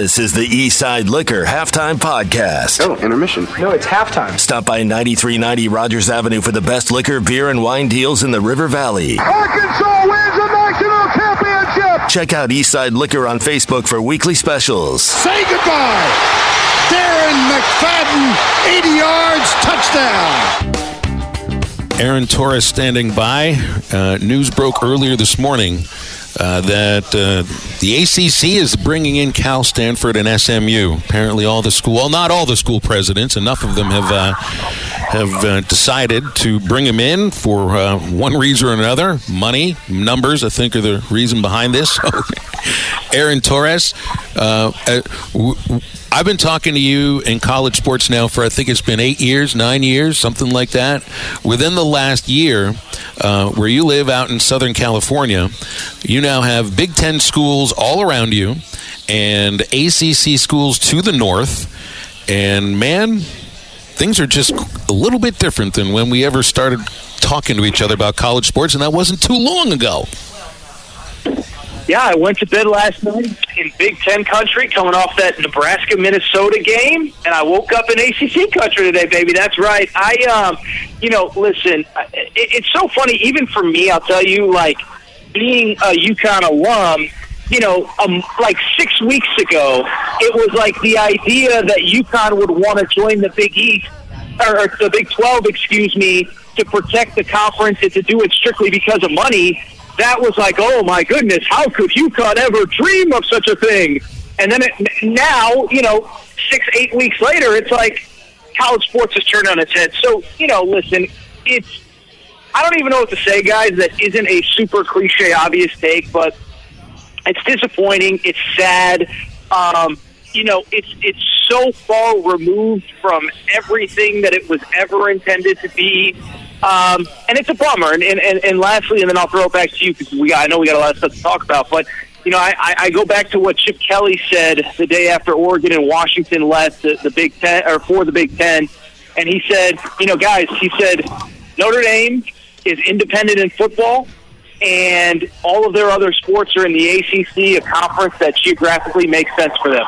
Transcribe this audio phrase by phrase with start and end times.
[0.00, 2.80] This is the Eastside Liquor Halftime Podcast.
[2.80, 3.46] Oh, intermission.
[3.58, 4.40] No, it's halftime.
[4.40, 8.40] Stop by 9390 Rogers Avenue for the best liquor, beer, and wine deals in the
[8.40, 9.18] River Valley.
[9.18, 12.08] Arkansas wins the national championship.
[12.08, 15.02] Check out Eastside Liquor on Facebook for weekly specials.
[15.02, 16.08] Say goodbye.
[16.88, 20.80] Darren McFadden, 80 yards, touchdown.
[22.00, 23.54] Aaron Torres standing by.
[23.92, 25.80] Uh, news broke earlier this morning
[26.38, 27.42] uh, that uh,
[27.80, 30.96] the ACC is bringing in Cal, Stanford, and SMU.
[30.98, 34.34] Apparently, all the school, well, not all the school presidents, enough of them have uh,
[35.10, 39.18] have uh, decided to bring him in for uh, one reason or another.
[39.28, 41.98] Money, numbers, I think, are the reason behind this.
[43.12, 43.92] Aaron Torres.
[44.36, 44.70] Uh,
[45.32, 45.54] w-
[46.12, 49.20] I've been talking to you in college sports now for I think it's been eight
[49.20, 51.02] years, nine years, something like that.
[51.44, 52.74] Within the last year,
[53.20, 55.48] uh, where you live out in Southern California,
[56.02, 58.56] you now have Big Ten schools all around you
[59.08, 61.66] and ACC schools to the north.
[62.28, 63.22] And man,
[64.00, 64.52] things are just
[64.88, 66.80] a little bit different than when we ever started
[67.18, 70.04] talking to each other about college sports, and that wasn't too long ago.
[71.86, 73.26] Yeah, I went to bed last night
[73.58, 77.98] in Big Ten country, coming off that Nebraska Minnesota game, and I woke up in
[77.98, 79.34] ACC country today, baby.
[79.34, 79.90] That's right.
[79.94, 80.56] I, um,
[81.02, 81.84] you know, listen,
[82.14, 83.90] it, it's so funny, even for me.
[83.90, 84.78] I'll tell you, like
[85.34, 87.10] being a UConn alum.
[87.50, 89.84] You know, um, like six weeks ago,
[90.20, 93.88] it was like the idea that UConn would want to join the Big East
[94.48, 98.70] or the Big Twelve, excuse me, to protect the conference and to do it strictly
[98.70, 99.60] because of money
[100.00, 104.00] that was like, oh my goodness, how could UConn ever dream of such a thing?
[104.38, 106.10] And then it, now, you know,
[106.50, 108.08] six, eight weeks later, it's like
[108.58, 109.92] college sports has turned on its head.
[110.02, 111.06] So, you know, listen,
[111.44, 111.84] it's,
[112.54, 116.10] I don't even know what to say, guys, that isn't a super cliche, obvious take,
[116.10, 116.34] but
[117.26, 118.20] it's disappointing.
[118.24, 119.08] It's sad.
[119.50, 119.98] Um,
[120.32, 125.68] you know, it's it's so far removed from everything that it was ever intended to
[125.70, 126.14] be.
[126.62, 127.94] Um, and it's a bummer.
[127.94, 130.46] And, and, and, lastly, and then I'll throw it back to you because we I
[130.46, 131.70] know we got a lot of stuff to talk about.
[131.70, 131.86] But
[132.24, 135.72] you know, I, I go back to what Chip Kelly said the day after Oregon
[135.72, 138.68] and Washington left the, the Big Ten or for the Big Ten,
[139.16, 141.02] and he said, you know, guys, he said
[141.56, 142.22] Notre Dame
[142.64, 144.06] is independent in football.
[144.62, 149.34] And all of their other sports are in the ACC, a conference that geographically makes
[149.36, 149.86] sense for them.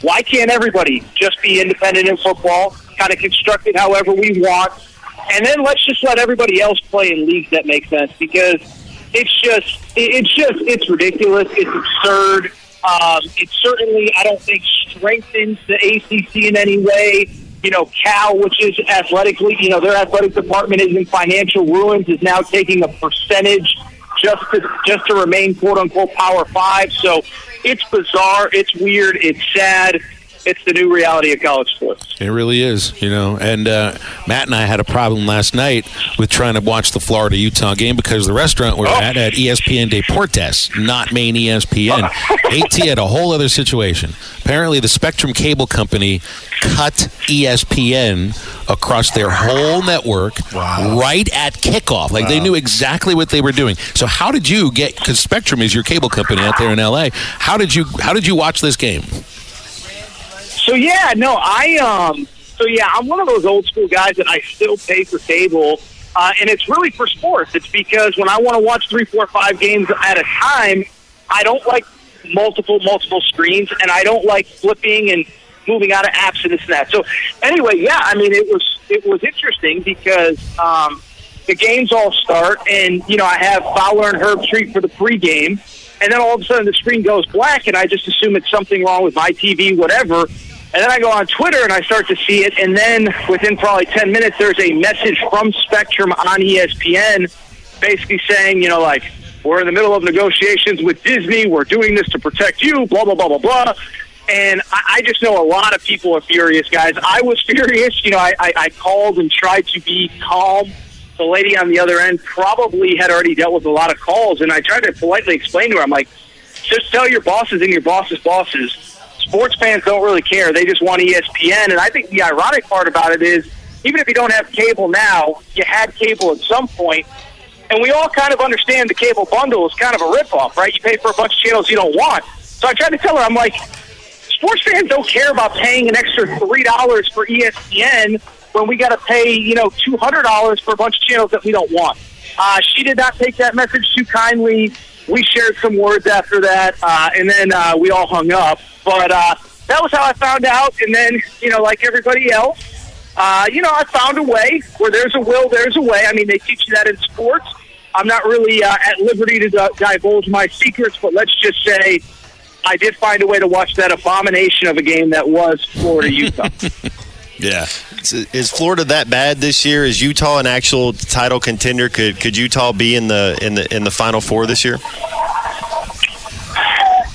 [0.00, 4.72] Why can't everybody just be independent in football, kind of construct it however we want,
[5.30, 8.60] and then let's just let everybody else play in leagues that make sense because
[9.12, 11.48] it's just it's just it's ridiculous.
[11.52, 12.52] It's absurd.
[12.84, 17.28] Um, it certainly I don't think strengthens the ACC in any way.
[17.62, 22.08] You know, Cal, which is athletically, you know, their athletic department is in financial ruins,
[22.08, 23.76] is now taking a percentage
[24.22, 26.92] just to just to remain quote unquote Power Five.
[26.92, 27.22] So
[27.64, 28.48] it's bizarre.
[28.52, 29.16] It's weird.
[29.20, 30.00] It's sad
[30.44, 32.14] it's the new reality of college sports.
[32.20, 33.36] It really is, you know.
[33.38, 35.86] And uh, Matt and I had a problem last night
[36.18, 39.00] with trying to watch the Florida Utah game because the restaurant we're oh.
[39.00, 42.02] at at ESPN Deportes, not main ESPN.
[42.02, 44.10] AT had a whole other situation.
[44.40, 46.20] Apparently, the Spectrum Cable Company
[46.60, 46.94] cut
[47.26, 48.34] ESPN
[48.68, 50.98] across their whole network wow.
[50.98, 52.10] right at kickoff.
[52.10, 52.30] Like wow.
[52.30, 53.76] they knew exactly what they were doing.
[53.94, 54.96] So how did you get?
[54.96, 57.08] Because Spectrum is your cable company out there in LA.
[57.12, 57.84] How did you?
[58.00, 59.02] How did you watch this game?
[60.68, 64.28] So yeah, no, I um, so yeah, I'm one of those old school guys that
[64.28, 65.80] I still pay for cable,
[66.14, 67.54] uh, and it's really for sports.
[67.54, 70.84] It's because when I want to watch three, four, five games at a time,
[71.30, 71.86] I don't like
[72.34, 75.24] multiple, multiple screens, and I don't like flipping and
[75.66, 76.90] moving out of apps and this and that.
[76.90, 77.02] So
[77.42, 81.00] anyway, yeah, I mean, it was it was interesting because um,
[81.46, 85.62] the games all start, and you know, I have Fowler and Herbstreit for the pregame.
[86.00, 88.48] And then all of a sudden the screen goes black, and I just assume it's
[88.50, 90.28] something wrong with my TV, whatever.
[90.74, 92.58] And then I go on Twitter and I start to see it.
[92.58, 97.32] And then within probably 10 minutes, there's a message from Spectrum on ESPN
[97.80, 99.02] basically saying, you know, like,
[99.44, 101.46] we're in the middle of negotiations with Disney.
[101.46, 103.74] We're doing this to protect you, blah, blah, blah, blah, blah.
[104.28, 106.92] And I, I just know a lot of people are furious, guys.
[107.02, 108.04] I was furious.
[108.04, 110.70] You know, I, I, I called and tried to be calm.
[111.16, 114.42] The lady on the other end probably had already dealt with a lot of calls.
[114.42, 116.08] And I tried to politely explain to her, I'm like,
[116.62, 118.87] just tell your bosses and your bosses' bosses
[119.28, 120.52] sports fans don't really care.
[120.52, 121.70] They just want ESPN.
[121.70, 123.48] And I think the ironic part about it is,
[123.84, 127.06] even if you don't have cable now, you had cable at some point.
[127.70, 130.72] and we all kind of understand the cable bundle is kind of a ripoff, right?
[130.74, 132.24] You pay for a bunch of channels you don't want.
[132.40, 133.54] So I tried to tell her, I'm like,
[134.30, 138.20] sports fans don't care about paying an extra three dollars for ESPN
[138.52, 141.30] when we got to pay, you know, two hundred dollars for a bunch of channels
[141.30, 141.98] that we don't want.
[142.38, 144.72] Uh, she did not take that message too kindly.
[145.08, 148.60] We shared some words after that, uh, and then uh, we all hung up.
[148.84, 149.34] But uh,
[149.66, 150.80] that was how I found out.
[150.80, 154.60] And then, you know, like everybody else, uh, you know, I found a way.
[154.78, 156.04] Where there's a will, there's a way.
[156.06, 157.46] I mean, they teach you that in sports.
[157.94, 162.00] I'm not really uh, at liberty to divulge my secrets, but let's just say
[162.64, 166.12] I did find a way to watch that abomination of a game that was Florida
[166.12, 166.48] Utah.
[167.38, 167.66] Yeah.
[168.32, 169.84] Is Florida that bad this year?
[169.84, 171.88] Is Utah an actual title contender?
[171.88, 174.78] Could could Utah be in the in the in the final four this year?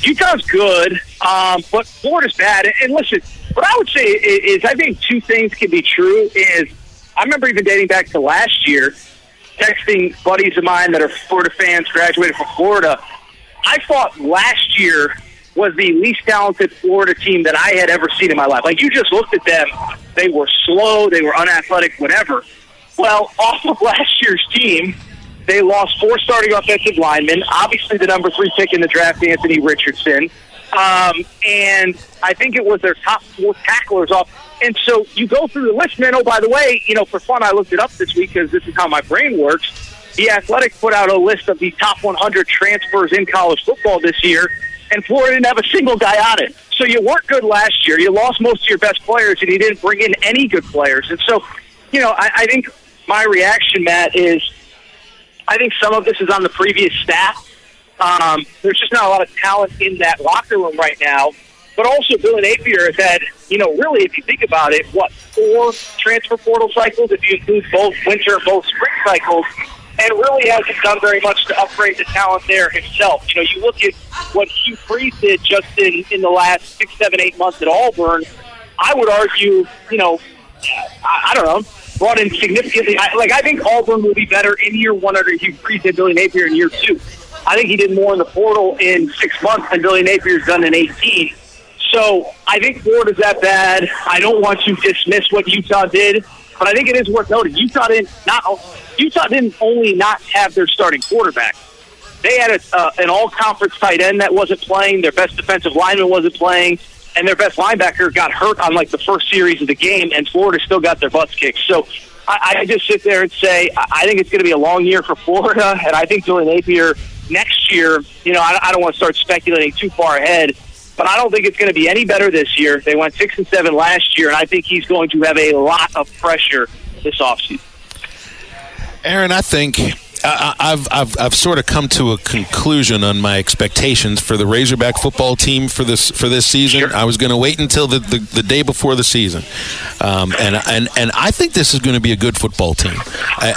[0.01, 2.71] Utah's good, um, but Florida's bad.
[2.81, 3.21] And listen,
[3.53, 6.29] what I would say is, is I think two things can be true.
[6.35, 6.69] Is
[7.15, 8.93] I remember even dating back to last year,
[9.57, 13.01] texting buddies of mine that are Florida fans, graduated from Florida.
[13.65, 15.15] I thought last year
[15.55, 18.63] was the least talented Florida team that I had ever seen in my life.
[18.63, 19.67] Like you just looked at them,
[20.15, 22.43] they were slow, they were unathletic, whatever.
[22.97, 24.95] Well, off of last year's team,
[25.45, 27.43] they lost four starting offensive linemen.
[27.51, 30.29] Obviously, the number three pick in the draft, Anthony Richardson.
[30.71, 34.29] Um, and I think it was their top four tacklers off.
[34.63, 36.15] And so you go through the list, man.
[36.15, 38.49] Oh, by the way, you know, for fun, I looked it up this week because
[38.49, 39.91] this is how my brain works.
[40.15, 44.23] The Athletic put out a list of the top 100 transfers in college football this
[44.23, 44.47] year,
[44.93, 46.55] and Florida didn't have a single guy on it.
[46.71, 47.99] So you weren't good last year.
[47.99, 51.09] You lost most of your best players, and you didn't bring in any good players.
[51.09, 51.43] And so,
[51.91, 52.69] you know, I, I think
[53.07, 54.41] my reaction, Matt, is
[55.47, 57.49] I think some of this is on the previous staff.
[57.99, 61.31] Um, there's just not a lot of talent in that locker room right now.
[61.75, 65.11] But also, Billy Napier has had, you know, really, if you think about it, what,
[65.11, 69.45] four transfer portal cycles, if you include both winter and both spring cycles,
[69.99, 73.27] and really hasn't done very much to upgrade the talent there himself.
[73.33, 73.93] You know, you look at
[74.33, 78.23] what Hugh Freeze did just in, in the last six, seven, eight months at Auburn.
[78.79, 80.19] I would argue, you know,
[81.03, 81.69] I, I don't know,
[81.99, 82.97] brought in significantly.
[82.97, 85.95] I, like I think Auburn will be better in year one under Hugh Freeze than
[85.95, 86.99] Billy Napier in year two.
[87.45, 90.63] I think he did more in the portal in six months than Billy Napier's done
[90.63, 91.35] in 18.
[91.91, 93.89] So I think Florida's that bad.
[94.07, 96.25] I don't want to dismiss what Utah did,
[96.57, 97.55] but I think it is worth noting.
[97.55, 98.43] Utah didn't not
[98.97, 101.55] Utah didn't only not have their starting quarterback.
[102.21, 105.01] They had a, uh, an all-conference tight end that wasn't playing.
[105.01, 106.79] Their best defensive lineman wasn't playing,
[107.15, 110.11] and their best linebacker got hurt on like the first series of the game.
[110.13, 111.59] And Florida still got their butts kicked.
[111.67, 111.87] So
[112.27, 114.85] I, I just sit there and say I think it's going to be a long
[114.85, 116.93] year for Florida, and I think Billy Napier
[117.29, 117.99] next year.
[118.23, 120.55] You know, I, I don't want to start speculating too far ahead
[120.95, 122.79] but I don't think it's going to be any better this year.
[122.79, 125.53] They went six and seven last year, and I think he's going to have a
[125.53, 126.67] lot of pressure
[127.03, 127.61] this offseason.
[129.03, 129.79] Aaron, I think
[130.23, 134.45] I, I've, I've, I've sort of come to a conclusion on my expectations for the
[134.45, 136.81] Razorback football team for this for this season.
[136.81, 136.95] Sure.
[136.95, 139.43] I was going to wait until the, the, the, day before the season,
[140.01, 142.97] um, and and and I think this is going to be a good football team,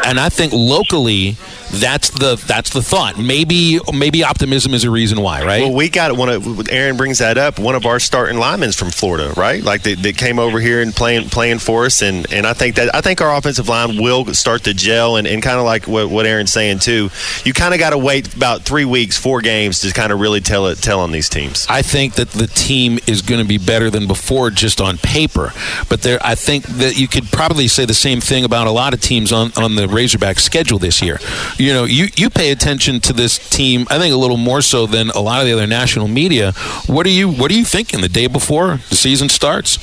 [0.04, 1.36] and I think locally
[1.72, 3.18] that's the that's the thought.
[3.18, 5.62] Maybe maybe optimism is a reason why, right?
[5.62, 7.58] Well, we got one of Aaron brings that up.
[7.58, 9.62] One of our starting linemen's from Florida, right?
[9.62, 12.76] Like they, they came over here and playing playing for us, and and I think
[12.76, 15.86] that I think our offensive line will start to gel, and, and kind of like
[15.86, 17.11] what, what Aaron's saying too.
[17.44, 20.41] You kind of got to wait about three weeks, four games to kind of really
[20.41, 21.67] tell it tell on these teams.
[21.69, 25.53] I think that the team is going to be better than before, just on paper.
[25.88, 28.94] But there, I think that you could probably say the same thing about a lot
[28.94, 31.19] of teams on on the Razorback schedule this year
[31.58, 34.87] you know, you, you pay attention to this team, I think a little more so
[34.87, 36.52] than a lot of the other national media.
[36.87, 39.78] What are you what are you thinking the day before the season starts?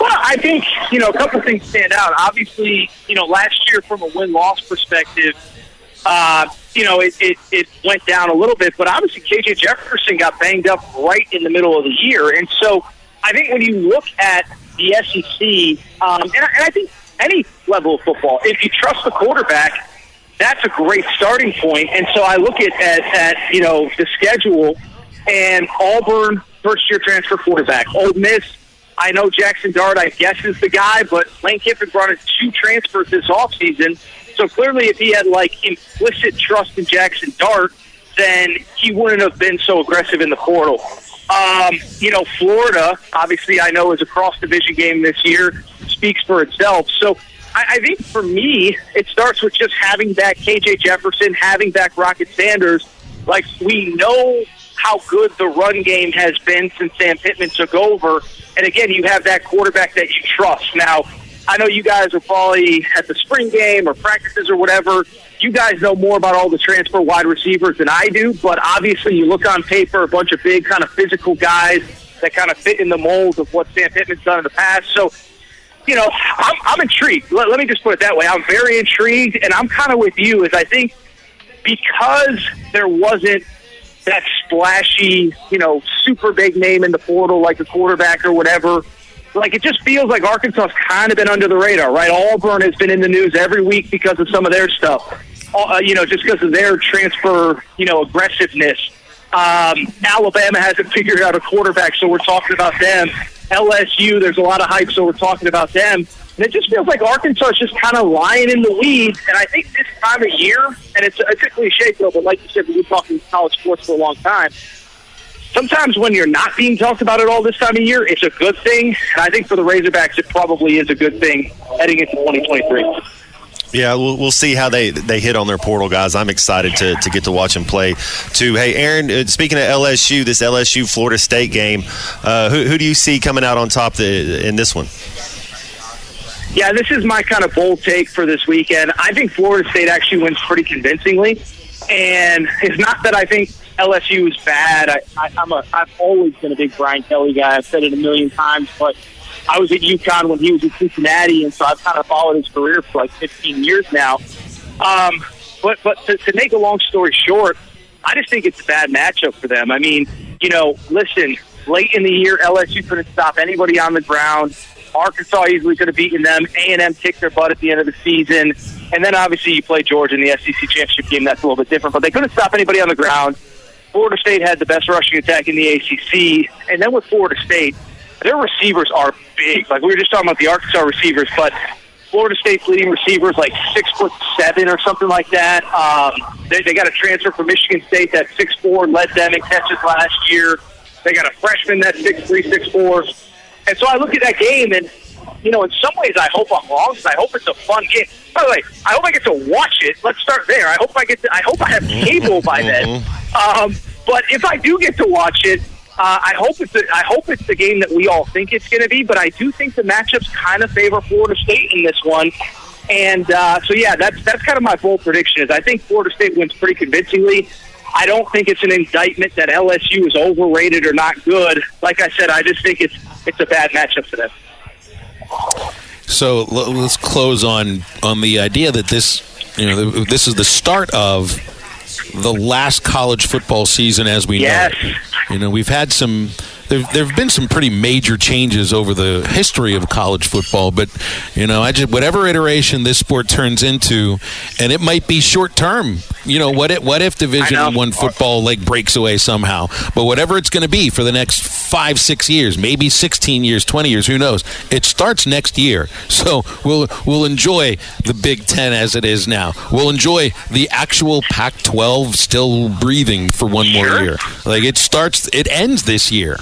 [0.00, 2.14] Well, I think, you know, a couple things stand out.
[2.18, 5.34] Obviously, you know, last year from a win loss perspective,
[6.06, 10.16] uh, you know, it, it, it went down a little bit, but obviously KJ Jefferson
[10.16, 12.34] got banged up right in the middle of the year.
[12.34, 12.84] And so
[13.22, 14.46] I think when you look at
[14.78, 16.90] the SEC, um, and, I, and I think
[17.20, 18.40] any level of football.
[18.44, 19.88] If you trust the quarterback,
[20.38, 21.90] that's a great starting point.
[21.90, 24.74] And so I look at, at, at you know the schedule
[25.28, 28.42] and Auburn first year transfer quarterback, Ole Miss.
[29.00, 32.50] I know Jackson Dart, I guess, is the guy, but Lane Kiffin brought in two
[32.50, 33.98] transfers this offseason.
[34.36, 37.72] So clearly, if he had like implicit trust in Jackson Dart,
[38.18, 40.82] then he wouldn't have been so aggressive in the portal.
[41.30, 46.22] Um, you know, Florida, obviously, I know is a cross division game this year speaks
[46.24, 46.88] for itself.
[46.98, 47.16] So
[47.54, 51.96] I, I think for me, it starts with just having back KJ Jefferson, having back
[51.96, 52.86] Rocket Sanders.
[53.26, 54.44] Like we know
[54.80, 58.22] how good the run game has been since Sam Pittman took over.
[58.56, 60.74] And again, you have that quarterback that you trust.
[60.74, 61.02] Now,
[61.46, 65.04] I know you guys are probably at the spring game or practices or whatever.
[65.38, 69.16] You guys know more about all the transfer wide receivers than I do, but obviously
[69.16, 71.82] you look on paper, a bunch of big kind of physical guys
[72.22, 74.88] that kind of fit in the mold of what Sam Pittman's done in the past.
[74.94, 75.10] So
[75.86, 77.32] you know, I'm, I'm intrigued.
[77.32, 78.26] Let, let me just put it that way.
[78.26, 80.44] I'm very intrigued, and I'm kind of with you.
[80.44, 80.94] As I think
[81.64, 83.44] because there wasn't
[84.04, 88.84] that splashy, you know, super big name in the portal like a quarterback or whatever.
[89.34, 92.10] Like it just feels like Arkansas's kind of been under the radar, right?
[92.10, 95.24] Auburn has been in the news every week because of some of their stuff.
[95.54, 98.78] Uh, you know, just because of their transfer, you know, aggressiveness.
[99.32, 103.08] Um, Alabama hasn't figured out a quarterback, so we're talking about them.
[103.50, 106.06] LSU, there's a lot of hype, so we're talking about them.
[106.40, 109.20] And it just feels like Arkansas is just kind of lying in the weeds.
[109.28, 112.42] And I think this time of year, and it's, it's a cliche, though, but like
[112.42, 114.50] you said, we've been talking college sports for a long time.
[115.52, 118.30] Sometimes when you're not being talked about at all this time of year, it's a
[118.30, 118.86] good thing.
[118.86, 123.02] And I think for the Razorbacks, it probably is a good thing heading into 2023.
[123.72, 126.14] Yeah, we'll, we'll see how they, they hit on their portal, guys.
[126.14, 127.94] I'm excited to, to get to watch them play,
[128.32, 128.54] too.
[128.54, 131.82] Hey, Aaron, uh, speaking of LSU, this LSU Florida State game,
[132.24, 134.86] uh, who, who do you see coming out on top the, in this one?
[136.52, 138.92] Yeah, this is my kind of bold take for this weekend.
[138.98, 141.42] I think Florida State actually wins pretty convincingly.
[141.88, 144.90] And it's not that I think LSU is bad.
[144.90, 147.56] I, I, I'm a, I've always been a big Brian Kelly guy.
[147.56, 148.96] I've said it a million times, but–
[149.48, 152.36] I was at UConn when he was at Cincinnati, and so I've kind of followed
[152.36, 154.18] his career for like 15 years now.
[154.80, 155.24] Um,
[155.62, 157.56] but but to, to make a long story short,
[158.04, 159.70] I just think it's a bad matchup for them.
[159.70, 160.06] I mean,
[160.40, 164.56] you know, listen, late in the year, LSU couldn't stop anybody on the ground.
[164.94, 166.46] Arkansas easily could have beaten them.
[166.56, 168.52] A and M kicked their butt at the end of the season,
[168.92, 171.24] and then obviously you play Georgia in the SEC championship game.
[171.24, 173.36] That's a little bit different, but they couldn't stop anybody on the ground.
[173.92, 177.74] Florida State had the best rushing attack in the ACC, and then with Florida State,
[178.22, 179.68] their receivers are big.
[179.70, 181.52] Like we were just talking about the Arkansas receivers, but
[182.10, 185.64] Florida State's leading receivers like six foot seven or something like that.
[185.72, 189.40] Um, they, they got a transfer from Michigan State that six four led them in
[189.42, 190.58] catches last year.
[191.04, 193.04] They got a freshman that's six three six four,
[193.66, 194.90] and so I look at that game and
[195.42, 197.84] you know in some ways I hope I'm wrong because I hope it's a fun
[197.92, 198.06] game.
[198.34, 199.96] By the way, I hope I get to watch it.
[200.02, 200.68] Let's start there.
[200.68, 201.32] I hope I get to.
[201.32, 203.02] I hope I have cable by then.
[203.34, 203.74] Um,
[204.06, 205.60] but if I do get to watch it,
[206.00, 208.68] uh, I hope it's a, I hope it's the game that we all think it's
[208.68, 211.84] going to be, but I do think the matchups kind of favor Florida State in
[211.84, 212.30] this one.
[212.88, 215.42] And uh, so, yeah, that's that's kind of my bold prediction.
[215.42, 217.48] Is I think Florida State wins pretty convincingly.
[217.94, 221.62] I don't think it's an indictment that LSU is overrated or not good.
[221.82, 222.96] Like I said, I just think it's
[223.26, 224.30] it's a bad matchup for them.
[226.02, 229.22] So let's close on on the idea that this
[229.56, 231.38] you know this is the start of
[232.14, 234.74] the last college football season as we yes.
[234.82, 234.92] know.
[235.30, 236.30] You know, we've had some
[236.70, 240.88] there there have been some pretty major changes over the history of college football, but
[241.34, 244.18] you know, I just whatever iteration this sport turns into,
[244.58, 245.98] and it might be short term.
[246.24, 249.66] You know, what if, what if Division One football like breaks away somehow?
[249.94, 253.64] But whatever it's going to be for the next five, six years, maybe sixteen years,
[253.64, 254.44] twenty years, who knows?
[254.70, 259.52] It starts next year, so we'll we'll enjoy the Big Ten as it is now.
[259.72, 264.16] We'll enjoy the actual Pac-12 still breathing for one more year.
[264.46, 266.36] Like it starts, it ends this year.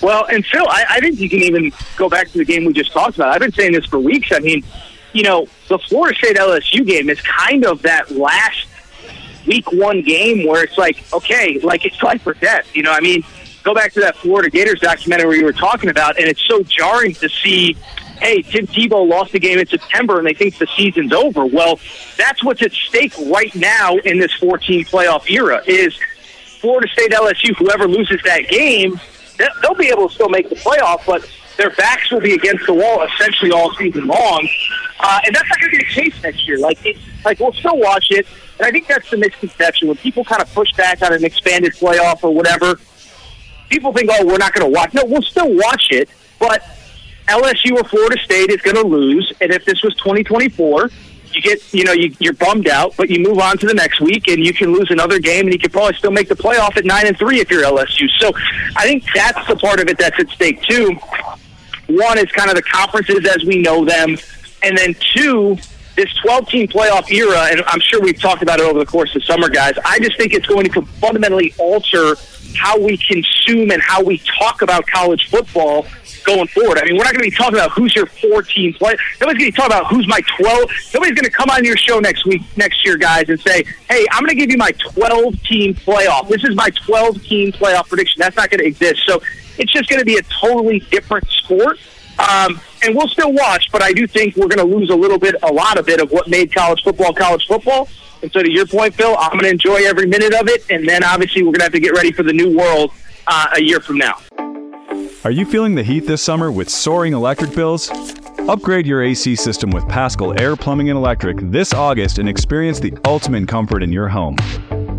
[0.00, 2.72] Well, and Phil, I, I think you can even go back to the game we
[2.72, 3.30] just talked about.
[3.30, 4.30] I've been saying this for weeks.
[4.32, 4.62] I mean,
[5.12, 8.66] you know, the Florida State LSU game is kind of that last
[9.46, 12.74] week one game where it's like, okay, like it's life or death.
[12.76, 13.24] You know, I mean,
[13.64, 17.14] go back to that Florida Gators documentary you were talking about, and it's so jarring
[17.14, 17.76] to see.
[18.20, 21.46] Hey, Tim Tebow lost the game in September, and they think the season's over.
[21.46, 21.78] Well,
[22.16, 25.62] that's what's at stake right now in this 14 playoff era.
[25.66, 25.96] Is
[26.60, 27.56] Florida State LSU?
[27.56, 29.00] Whoever loses that game
[29.62, 32.74] they'll be able to still make the playoff, but their backs will be against the
[32.74, 34.48] wall essentially all season long.
[35.00, 36.58] Uh, and that's not going to be the case next year.
[36.58, 38.26] Like, it, like we'll still watch it,
[38.58, 41.74] and I think that's the misconception when people kind of push back on an expanded
[41.74, 42.80] playoff or whatever.
[43.68, 46.62] People think, "Oh, we're not going to watch." No, we'll still watch it, but
[47.28, 49.32] LSU or Florida State is going to lose.
[49.40, 50.90] And if this was 2024,
[51.34, 54.00] you get, you know, you, you're bummed out, but you move on to the next
[54.00, 56.76] week, and you can lose another game, and you could probably still make the playoff
[56.76, 58.08] at nine and three if you're LSU.
[58.18, 58.32] So,
[58.76, 60.98] I think that's the part of it that's at stake too.
[61.88, 64.16] One is kind of the conferences as we know them,
[64.62, 65.56] and then two,
[65.96, 69.14] this 12 team playoff era, and I'm sure we've talked about it over the course
[69.16, 69.74] of summer, guys.
[69.84, 72.16] I just think it's going to fundamentally alter
[72.56, 75.86] how we consume and how we talk about college football
[76.28, 76.78] going forward.
[76.78, 78.96] I mean, we're not going to be talking about who's your 14 play.
[79.20, 80.70] Nobody's going to be talking about who's my 12.
[80.94, 84.06] Nobody's going to come on your show next week, next year, guys, and say, hey,
[84.12, 86.28] I'm going to give you my 12 team playoff.
[86.28, 88.20] This is my 12 team playoff prediction.
[88.20, 89.02] That's not going to exist.
[89.06, 89.22] So
[89.56, 91.78] it's just going to be a totally different sport.
[92.18, 95.18] Um, and we'll still watch, but I do think we're going to lose a little
[95.18, 97.88] bit, a lot of it of what made college football college football.
[98.22, 100.68] And so, to your point, Phil, I'm going to enjoy every minute of it.
[100.68, 102.92] And then, obviously, we're going to have to get ready for the new world
[103.28, 104.18] uh, a year from now.
[105.24, 107.90] Are you feeling the heat this summer with soaring electric bills?
[108.48, 112.96] Upgrade your AC system with Paschal Air Plumbing and Electric this August and experience the
[113.04, 114.36] ultimate comfort in your home.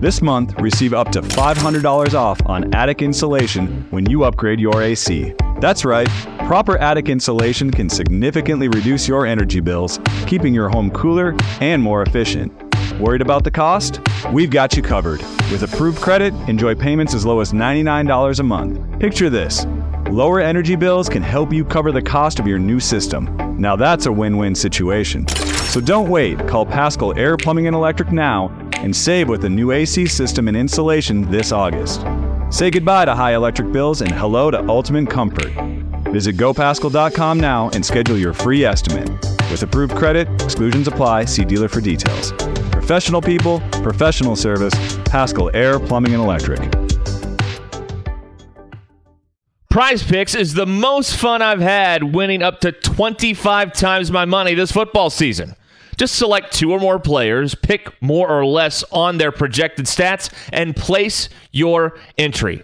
[0.01, 5.33] This month, receive up to $500 off on attic insulation when you upgrade your AC.
[5.61, 6.09] That's right,
[6.39, 12.01] proper attic insulation can significantly reduce your energy bills, keeping your home cooler and more
[12.01, 12.51] efficient.
[12.99, 14.01] Worried about the cost?
[14.33, 15.21] We've got you covered.
[15.49, 18.99] With approved credit, enjoy payments as low as $99 a month.
[18.99, 19.65] Picture this
[20.11, 23.55] lower energy bills can help you cover the cost of your new system.
[23.59, 25.27] Now that's a win win situation.
[25.27, 26.47] So don't wait.
[26.47, 30.57] Call Paschal Air Plumbing and Electric now and save with a new AC system and
[30.57, 32.05] insulation this August.
[32.49, 35.51] Say goodbye to high electric bills and hello to ultimate comfort.
[36.11, 39.09] Visit gopaschal.com now and schedule your free estimate.
[39.51, 41.25] With approved credit, exclusions apply.
[41.25, 42.31] See dealer for details.
[42.71, 44.73] Professional people, professional service,
[45.05, 46.78] Paschal Air Plumbing and Electric.
[49.69, 54.55] Prize Picks is the most fun I've had winning up to 25 times my money
[54.55, 55.55] this football season.
[55.95, 60.75] Just select two or more players, pick more or less on their projected stats, and
[60.75, 62.63] place your entry.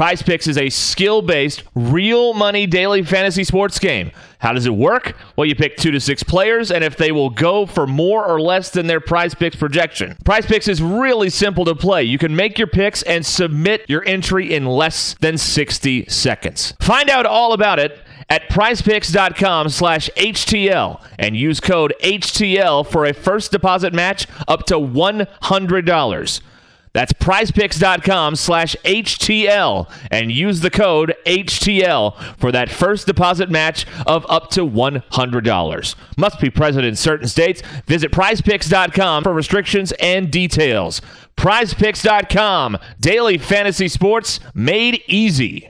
[0.00, 4.12] Prize Picks is a skill based, real money daily fantasy sports game.
[4.38, 5.14] How does it work?
[5.36, 8.40] Well, you pick two to six players, and if they will go for more or
[8.40, 10.16] less than their Prize Picks projection.
[10.24, 12.02] Prize Picks is really simple to play.
[12.02, 16.72] You can make your picks and submit your entry in less than 60 seconds.
[16.80, 23.12] Find out all about it at prizepicks.com slash HTL and use code HTL for a
[23.12, 26.40] first deposit match up to $100.
[26.92, 34.26] That's prizepicks.com slash HTL and use the code HTL for that first deposit match of
[34.28, 35.94] up to $100.
[36.16, 37.62] Must be present in certain states.
[37.86, 41.00] Visit prizepicks.com for restrictions and details.
[41.36, 45.69] Prizepicks.com, daily fantasy sports made easy.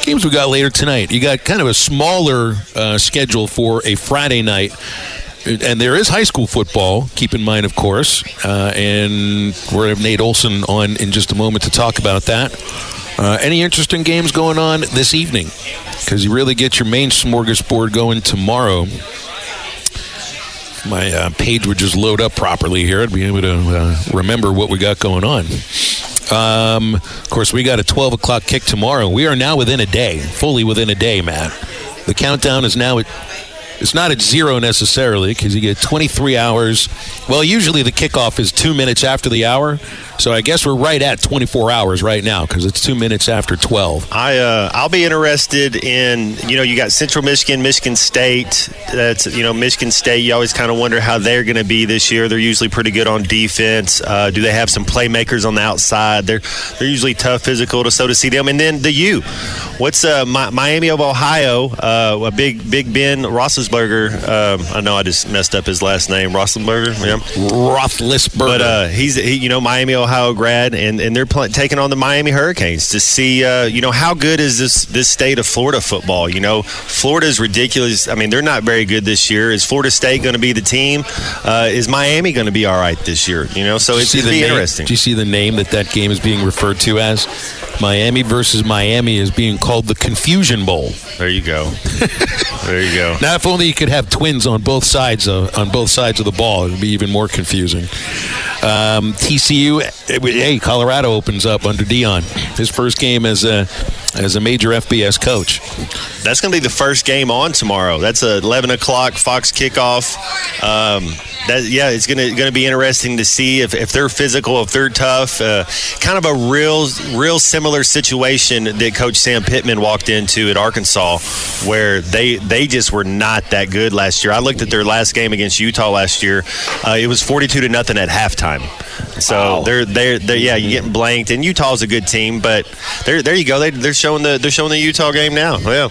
[0.00, 1.10] Games we got later tonight.
[1.10, 4.72] You got kind of a smaller uh, schedule for a Friday night.
[5.44, 8.22] And there is high school football, keep in mind, of course.
[8.44, 12.24] Uh, and we're to have Nate Olson on in just a moment to talk about
[12.24, 12.54] that.
[13.18, 15.46] Uh, any interesting games going on this evening?
[16.00, 18.84] Because you really get your main smorgasbord going tomorrow.
[20.88, 24.52] My uh, page would just load up properly here, I'd be able to uh, remember
[24.52, 25.44] what we got going on.
[26.32, 29.08] Um, of course, we got a 12 o'clock kick tomorrow.
[29.08, 31.52] We are now within a day, fully within a day, Matt.
[32.06, 33.06] The countdown is now at.
[33.80, 36.88] It's not at zero necessarily because you get 23 hours.
[37.28, 39.78] Well, usually the kickoff is two minutes after the hour,
[40.18, 43.54] so I guess we're right at 24 hours right now because it's two minutes after
[43.54, 44.08] 12.
[44.12, 48.68] I uh, I'll be interested in you know you got Central Michigan, Michigan State.
[48.92, 50.18] That's you know Michigan State.
[50.18, 52.28] You always kind of wonder how they're going to be this year.
[52.28, 54.00] They're usually pretty good on defense.
[54.00, 56.26] Uh, do they have some playmakers on the outside?
[56.26, 56.40] They're
[56.78, 57.84] they're usually tough, physical.
[57.84, 59.22] To so to see them, and then the U.
[59.78, 61.66] What's uh, Mi- Miami of Ohio?
[61.68, 64.10] Uh, a big Big Ben Roethlisberger.
[64.28, 66.30] Um, I know I just messed up his last name.
[66.30, 66.98] Roethlisberger.
[67.06, 67.18] Yeah.
[67.48, 68.38] Roethlisberger.
[68.38, 71.90] But uh, he's he, you know Miami Ohio grad, and, and they're pl- taking on
[71.90, 75.46] the Miami Hurricanes to see uh, you know how good is this this state of
[75.46, 76.28] Florida football.
[76.28, 78.08] You know Florida is ridiculous.
[78.08, 79.52] I mean they're not very good this year.
[79.52, 81.04] Is Florida State going to be the team?
[81.44, 83.44] Uh, is Miami going to be all right this year?
[83.54, 84.86] You know so it's going to be name- interesting.
[84.86, 87.28] Do you see the name that that game is being referred to as?
[87.80, 90.88] Miami versus Miami is being called the Confusion Bowl.
[91.18, 91.70] There you go.
[92.64, 93.16] there you go.
[93.28, 96.24] Now, if only you could have twins on both sides of, on both sides of
[96.24, 97.84] the ball, it'd be even more confusing.
[98.62, 99.82] Um, TCU,
[100.20, 102.22] hey, Colorado opens up under Deion.
[102.56, 103.68] His first game as a
[104.14, 105.60] as a major FBS coach.
[106.22, 107.98] That's going to be the first game on tomorrow.
[107.98, 110.16] That's a 11 o'clock Fox kickoff.
[110.62, 111.04] Um,
[111.46, 114.62] that yeah, it's going to going to be interesting to see if, if they're physical,
[114.62, 115.40] if they're tough.
[115.40, 115.64] Uh,
[116.00, 121.18] kind of a real real similar situation that Coach Sam Pittman walked into at Arkansas,
[121.68, 124.32] where they they just were not that good last year.
[124.32, 126.44] I looked at their last game against Utah last year.
[126.86, 128.60] Uh, it was 42 to nothing at halftime.
[129.20, 131.32] So they're, they're they're yeah, you're getting blanked.
[131.32, 132.72] And Utah's a good team, but
[133.04, 133.58] there there you go.
[133.58, 135.58] They, they're showing the they're showing the Utah game now.
[135.58, 135.88] Yeah.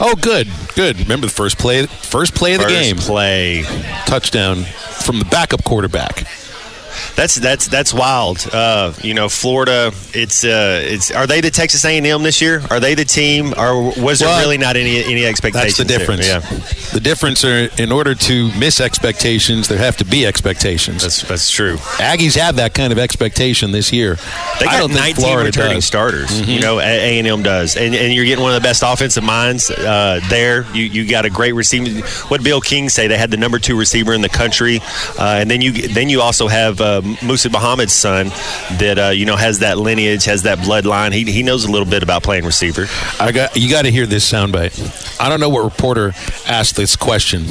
[0.00, 0.98] Oh, good, good.
[1.00, 3.64] Remember the first play, first play of the First game, play.
[4.06, 4.64] touchdown
[5.04, 6.24] from the backup quarterback.
[7.16, 8.46] That's that's that's wild.
[8.52, 9.92] Uh, you know, Florida.
[10.14, 11.10] It's uh, it's.
[11.10, 12.62] Are they the Texas A&M this year?
[12.70, 15.76] Are they the team, or was there really not any any expectations?
[15.76, 15.98] That's the there?
[15.98, 16.26] difference.
[16.26, 16.40] Yeah,
[16.92, 21.02] The difference are in order to miss expectations, there have to be expectations.
[21.02, 21.76] that's that's true.
[21.98, 24.16] Aggies have that kind of expectation this year.
[24.58, 25.84] They I got don't think 19 Florida returning does.
[25.84, 26.48] starters.
[26.48, 29.24] You know, A and M does, and and you're getting one of the best offensive
[29.24, 30.64] minds uh, there.
[30.74, 32.06] You you got a great receiver.
[32.28, 33.06] What Bill King say?
[33.06, 34.80] They had the number two receiver in the country,
[35.18, 38.28] uh, and then you then you also have uh, Muhsin Muhammad's son
[38.78, 41.12] that uh, you know has that lineage, has that bloodline.
[41.12, 42.86] He he knows a little bit about playing receiver.
[43.18, 45.20] I got you got to hear this soundbite.
[45.20, 46.12] I don't know what reporter
[46.46, 47.42] asked this question.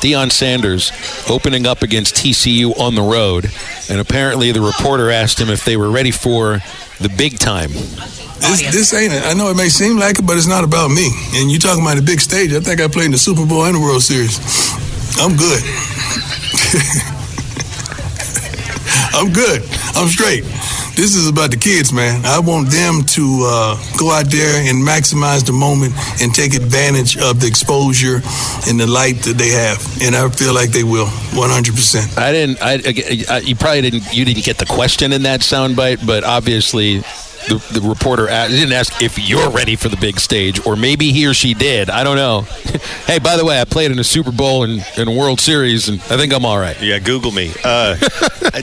[0.00, 0.92] Deion Sanders
[1.28, 3.50] opening up against TCU on the road,
[3.88, 6.60] and apparently the reporter asked him if they were ready for
[7.00, 7.70] the big time.
[7.70, 9.24] This, this ain't it.
[9.24, 11.10] I know it may seem like it, but it's not about me.
[11.34, 12.52] And you talking about the big stage.
[12.52, 14.38] I think I played in the Super Bowl and the World Series.
[15.18, 15.62] I'm good.
[19.18, 19.62] I'm good.
[19.96, 20.44] I'm straight.
[20.94, 22.24] This is about the kids, man.
[22.24, 27.18] I want them to uh, go out there and maximize the moment and take advantage
[27.18, 28.22] of the exposure
[28.68, 29.82] and the light that they have.
[30.02, 32.16] And I feel like they will, 100%.
[32.16, 32.62] I didn't.
[32.62, 34.14] I, I you probably didn't.
[34.14, 37.02] You didn't get the question in that soundbite, but obviously.
[37.48, 41.12] The, the reporter asked, didn't ask if you're ready for the big stage, or maybe
[41.12, 41.88] he or she did.
[41.90, 42.42] I don't know.
[43.06, 45.88] hey, by the way, I played in a Super Bowl and in a World Series,
[45.88, 46.80] and I think I'm all right.
[46.80, 47.50] Yeah, Google me.
[47.64, 47.96] Uh,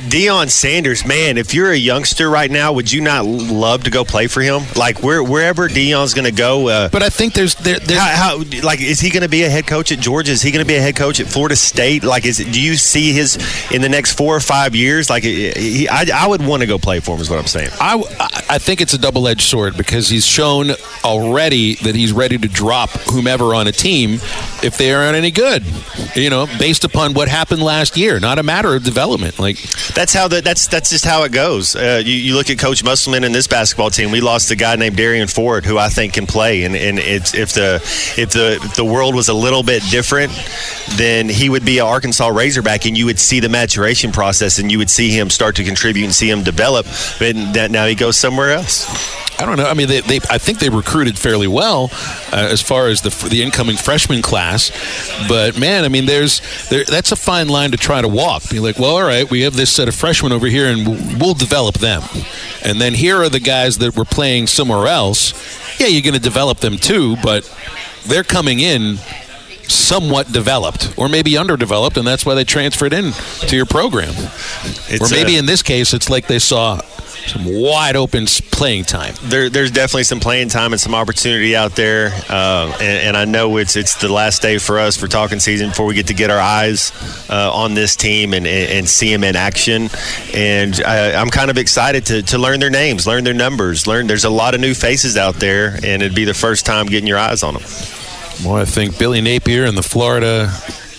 [0.10, 4.04] Deion Sanders, man, if you're a youngster right now, would you not love to go
[4.04, 4.64] play for him?
[4.76, 6.68] Like where, wherever Deion's going to go.
[6.70, 9.44] Uh, But I think there's there, there's how, how, like, is he going to be
[9.44, 10.32] a head coach at Georgia?
[10.32, 12.04] Is he going to be a head coach at Florida State?
[12.04, 13.38] Like, is do you see his
[13.72, 15.10] in the next four or five years?
[15.10, 17.22] Like, he, I, I would want to go play for him.
[17.22, 17.70] Is what I'm saying.
[17.80, 17.96] I,
[18.50, 20.72] I think it's a double edged sword because he's shown
[21.04, 24.14] already that he's ready to drop whomever on a team
[24.64, 25.64] if they aren't any good.
[26.16, 29.40] You know, based upon what happened last year, not a matter of development.
[29.40, 29.58] Like
[29.94, 31.76] That's how the, that's that's just how it goes.
[31.76, 34.12] Uh, you, you look at Coach Musselman and this basketball team.
[34.12, 36.64] We lost a guy named Derrian Ford, who I think can play.
[36.64, 37.76] And, and if the
[38.18, 40.32] if the the world was a little bit different,
[40.92, 44.72] then he would be an Arkansas Razorback, and you would see the maturation process, and
[44.72, 46.86] you would see him start to contribute and see him develop.
[47.20, 47.36] But
[47.72, 49.16] now he goes somewhere else.
[49.40, 49.66] I don't know.
[49.66, 51.90] I mean, they, they I think they recruited fairly well
[52.32, 54.72] uh, as far as the the incoming freshman class.
[55.28, 58.50] But man, I mean, there's there, that's a fine line to try to walk.
[58.50, 61.20] Be like, well, all right, we have this set of freshmen over here, and we'll,
[61.20, 62.02] we'll develop them.
[62.64, 65.34] And then here are the guys that were playing somewhere else.
[65.80, 67.44] Yeah, you're going to develop them too, but
[68.06, 68.98] they're coming in
[69.68, 73.12] somewhat developed or maybe underdeveloped and that's why they transferred in
[73.48, 74.14] to your program
[74.88, 76.82] It's, or maybe uh, in this case it's like they saw
[77.28, 81.76] some wide open playing time there, there's definitely some playing time and some opportunity out
[81.76, 85.40] there, uh, and, and I know it's it's the last day for us for talking
[85.40, 86.92] season before we get to get our eyes
[87.30, 89.90] uh, on this team and, and, and see them in action.
[90.34, 94.08] And I, I'm kind of excited to, to learn their names, learn their numbers, learn.
[94.08, 97.08] There's a lot of new faces out there, and it'd be the first time getting
[97.08, 97.64] your eyes on them.
[98.44, 100.52] Well, I think Billy Napier and the Florida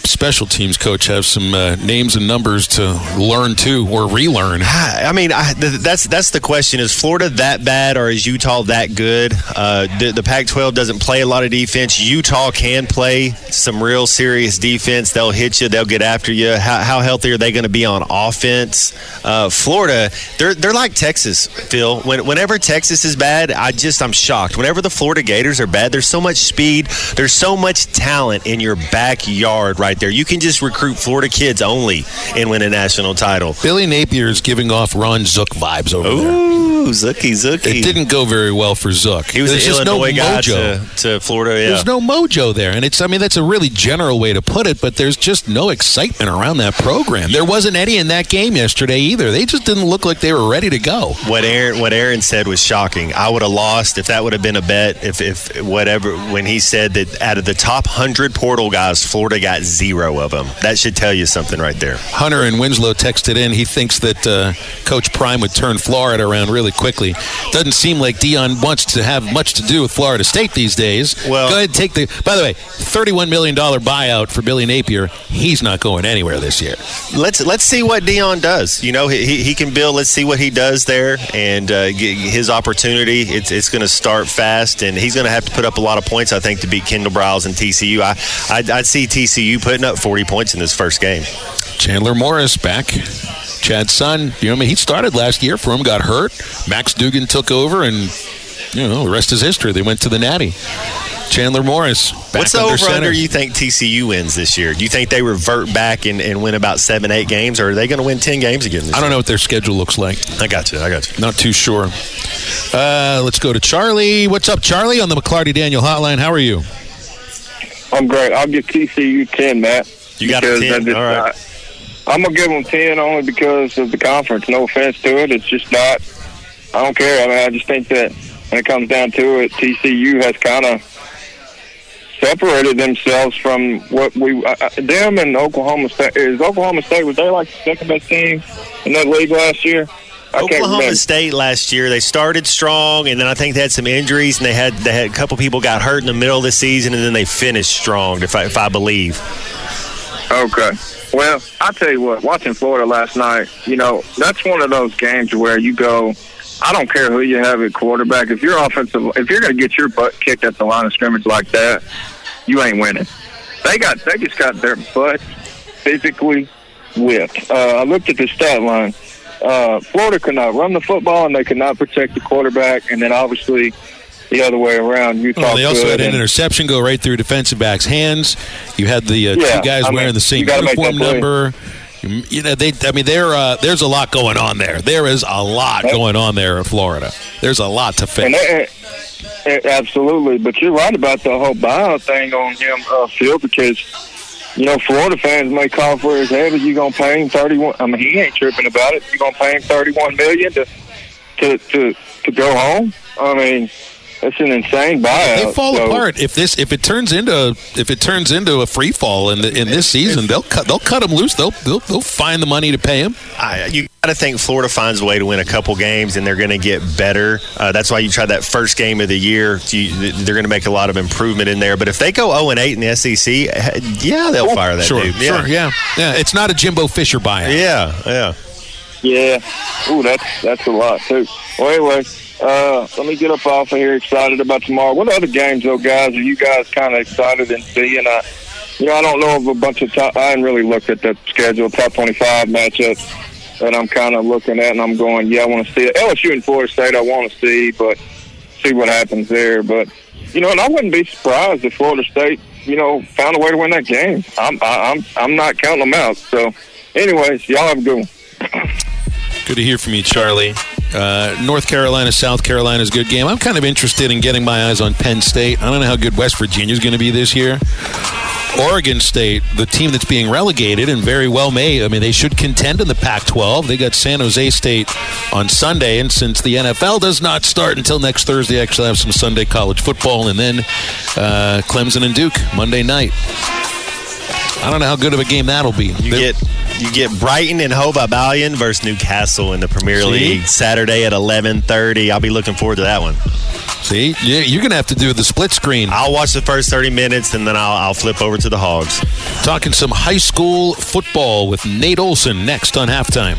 [0.07, 4.63] special teams coach have some uh, names and numbers to learn too or relearn.
[4.65, 8.63] I mean, I, th- that's that's the question: Is Florida that bad, or is Utah
[8.63, 9.33] that good?
[9.55, 12.01] Uh, the, the Pac-12 doesn't play a lot of defense.
[12.01, 15.13] Utah can play some real serious defense.
[15.13, 15.69] They'll hit you.
[15.69, 16.57] They'll get after you.
[16.57, 18.95] How, how healthy are they going to be on offense?
[19.25, 22.01] Uh, Florida, they're they're like Texas, Phil.
[22.01, 24.57] When, whenever Texas is bad, I just I'm shocked.
[24.57, 26.87] Whenever the Florida Gators are bad, there's so much speed.
[27.15, 30.11] There's so much talent in your backyard right there.
[30.11, 32.05] You can just recruit Florida kids only
[32.35, 33.55] and win a national title.
[33.63, 36.31] Billy Napier is giving off Ron Zook vibes over there.
[36.31, 37.67] Ooh, Zookie, Zookie.
[37.81, 39.27] It didn't go very well for Zook.
[39.27, 40.97] He was There's an Illinois no guy mojo.
[40.97, 41.61] to, to Florida.
[41.61, 41.69] Yeah.
[41.71, 43.01] There's no mojo there, and it's.
[43.01, 46.31] I mean, that's a really general way to put it, but there's just no excitement
[46.31, 47.33] around that program.
[47.33, 49.31] There wasn't any in that game yesterday either.
[49.33, 51.15] They just didn't look like they were ready to go.
[51.27, 53.13] what Aaron what Aaron said was shocking.
[53.15, 55.03] I would have lost if that would have been a bet.
[55.03, 59.41] If if whatever when he said that out of the top hundred portal guys, Florida
[59.41, 60.47] got zero of them.
[60.63, 61.97] That should tell you something right there.
[61.99, 63.53] Hunter and Winslow texted in.
[63.53, 64.53] He thinks that uh,
[64.85, 67.15] Coach Prime would turn Florida around really quickly.
[67.53, 71.15] Doesn't seem like Deion wants to have much to do with Florida State these days.
[71.29, 72.07] Well- go ahead and take the.
[72.25, 75.07] By the way, thirty-one million dollar buyout for Billy Napier.
[75.29, 76.75] He's not going anywhere this year.
[77.17, 78.83] Let's let's see what Deion does.
[78.83, 79.97] You know, he, he- can build.
[79.97, 83.23] Let's see what he does there and uh, his opportunity.
[83.23, 85.81] It's it's going to start fast, and he's going to have to put up a
[85.81, 86.33] lot of points.
[86.33, 88.01] I think to beat Kendal Briles and TCU.
[88.01, 88.17] I
[88.55, 91.23] I'd, I'd see TCU putting up 40 points in this first game.
[91.77, 92.87] Chandler Morris back.
[92.87, 96.33] Chad's son, you know, I mean, he started last year for him, got hurt.
[96.67, 97.95] Max Duggan took over, and
[98.73, 99.73] you know, the rest is history.
[99.73, 100.55] They went to the Natty.
[101.29, 102.13] Chandler Morris.
[102.33, 104.73] What's the over under you think TCU wins this year?
[104.73, 107.75] Do you think they revert back and, and win about seven, eight games, or are
[107.75, 109.11] they going to win 10 games again I don't year?
[109.11, 110.17] know what their schedule looks like.
[110.41, 110.79] I got you.
[110.79, 111.21] I got you.
[111.21, 111.91] Not too sure.
[112.73, 114.27] Uh, let's go to Charlie.
[114.27, 116.19] What's up, Charlie, on the McLarty Daniel hotline?
[116.19, 116.63] How are you?
[117.93, 118.33] I'm great.
[118.33, 119.87] I'll give TCU 10, Matt.
[120.21, 120.73] You got a 10?
[120.73, 121.53] I just- All right.
[122.09, 124.49] I'm going to give them 10 only because of the conference.
[124.49, 125.33] No offense to it.
[125.33, 126.01] It's just not,
[126.73, 127.25] I don't care.
[127.25, 128.13] I mean, I just think that
[128.51, 130.83] when it comes down to it, TCU has kind of
[132.21, 136.17] separated themselves from what we, uh, them and Oklahoma State.
[136.17, 138.43] Is Oklahoma State, was they like the second best team
[138.85, 139.89] in that league last year?
[140.37, 140.95] I Oklahoma.
[140.95, 144.47] State last year, they started strong, and then I think they had some injuries, and
[144.47, 146.93] they had they had a couple people got hurt in the middle of the season,
[146.95, 149.21] and then they finished strong, if I, if I believe.
[150.31, 150.73] Okay.
[151.13, 154.95] Well, I'll tell you what, watching Florida last night, you know, that's one of those
[154.97, 156.13] games where you go,
[156.61, 158.31] I don't care who you have at quarterback.
[158.31, 160.93] If you're offensive, if you're going to get your butt kicked at the line of
[160.93, 161.83] scrimmage like that,
[162.47, 163.07] you ain't winning.
[163.65, 166.49] They got, they just got their butt physically
[166.97, 167.51] whipped.
[167.51, 168.93] Uh, I looked at the stat line.
[169.43, 172.91] Uh, Florida could not run the football and they could not protect the quarterback.
[172.91, 173.73] And then obviously
[174.31, 177.59] the other way around, Utah Well, they also had an interception go right through defensive
[177.59, 178.37] back's hands.
[178.77, 180.77] You had the uh, Yeah, two guys I mean, wearing the same you gotta make
[180.77, 181.55] uniform number.
[182.03, 182.73] You know, they.
[182.83, 183.35] I mean, there.
[183.35, 184.81] Uh, there's a lot going on there.
[184.81, 187.11] There is a lot going on there in Florida.
[187.41, 188.31] There's a lot to fix.
[188.39, 188.69] they,
[189.47, 193.79] eh, absolutely, but you're right about the whole bio thing on him, uh, Phil, because
[194.57, 196.53] you know Florida fans may call for his head.
[196.53, 197.75] Are you gonna pay him thirty one?
[197.79, 199.03] I mean, he ain't tripping about it.
[199.13, 200.67] You gonna pay him thirty one million to
[201.39, 202.93] to to to go home?
[203.21, 203.71] I mean,
[204.21, 205.45] that's an insane buyout.
[205.45, 208.67] They fall So- apart if this if it turns into if it turns into a
[208.67, 210.27] free fall in the, in this season.
[210.27, 211.35] They'll cut they'll cut him loose.
[211.35, 213.15] They'll they'll, they'll find the money to pay him.
[213.39, 216.27] I, you got to think Florida finds a way to win a couple games, and
[216.27, 217.41] they're going to get better.
[217.57, 219.59] Uh, that's why you try that first game of the year.
[219.69, 221.77] You, they're going to make a lot of improvement in there.
[221.77, 225.03] But if they go zero and eight in the SEC, yeah, they'll fire that Sure,
[225.03, 225.15] dude.
[225.17, 226.15] sure, yeah, yeah.
[226.15, 227.55] It's not a Jimbo Fisher buyout.
[227.55, 228.33] Yeah, yeah.
[229.03, 229.91] Yeah.
[229.91, 231.27] Ooh, that's that's a lot too.
[231.59, 232.03] Well, anyway,
[232.41, 233.95] uh, let me get up off of here.
[233.95, 234.93] Excited about tomorrow.
[234.93, 236.15] What other games, though, guys?
[236.15, 238.07] Are you guys kind of excited in seeing?
[238.07, 238.23] I,
[238.79, 240.17] you know, I don't know of a bunch of top.
[240.17, 244.59] I haven't really looked at the schedule, top twenty-five matchups that I'm kind of looking
[244.59, 245.97] at, and I'm going, yeah, I want to see it.
[245.97, 247.99] LSU and Florida State, I want to see, but
[248.63, 249.63] see what happens there.
[249.63, 249.89] But
[250.33, 253.51] you know, and I wouldn't be surprised if Florida State, you know, found a way
[253.51, 254.23] to win that game.
[254.39, 256.19] I'm I, I'm I'm not counting them out.
[256.19, 256.53] So,
[256.95, 258.71] anyways, y'all have a good one.
[259.47, 260.55] Good to hear from you, Charlie.
[260.93, 263.29] Uh, North Carolina, South Carolina is a good game.
[263.29, 265.63] I'm kind of interested in getting my eyes on Penn State.
[265.63, 267.61] I don't know how good West Virginia is going to be this year.
[268.61, 271.85] Oregon State, the team that's being relegated and very well may.
[271.85, 273.69] I mean, they should contend in the Pac 12.
[273.69, 274.91] They got San Jose State
[275.33, 278.99] on Sunday, and since the NFL does not start until next Thursday, I actually have
[278.99, 280.59] some Sunday college football, and then
[281.17, 283.13] uh, Clemson and Duke Monday night.
[284.63, 285.87] I don't know how good of a game that'll be.
[285.87, 286.43] You get
[286.79, 290.11] you get Brighton and Hove Albion versus Newcastle in the Premier See?
[290.11, 292.11] League Saturday at eleven thirty.
[292.11, 293.15] I'll be looking forward to that one.
[293.83, 295.91] See, yeah, you're going to have to do the split screen.
[295.93, 299.01] I'll watch the first thirty minutes and then I'll, I'll flip over to the Hogs.
[299.45, 303.39] Talking some high school football with Nate Olson next on halftime.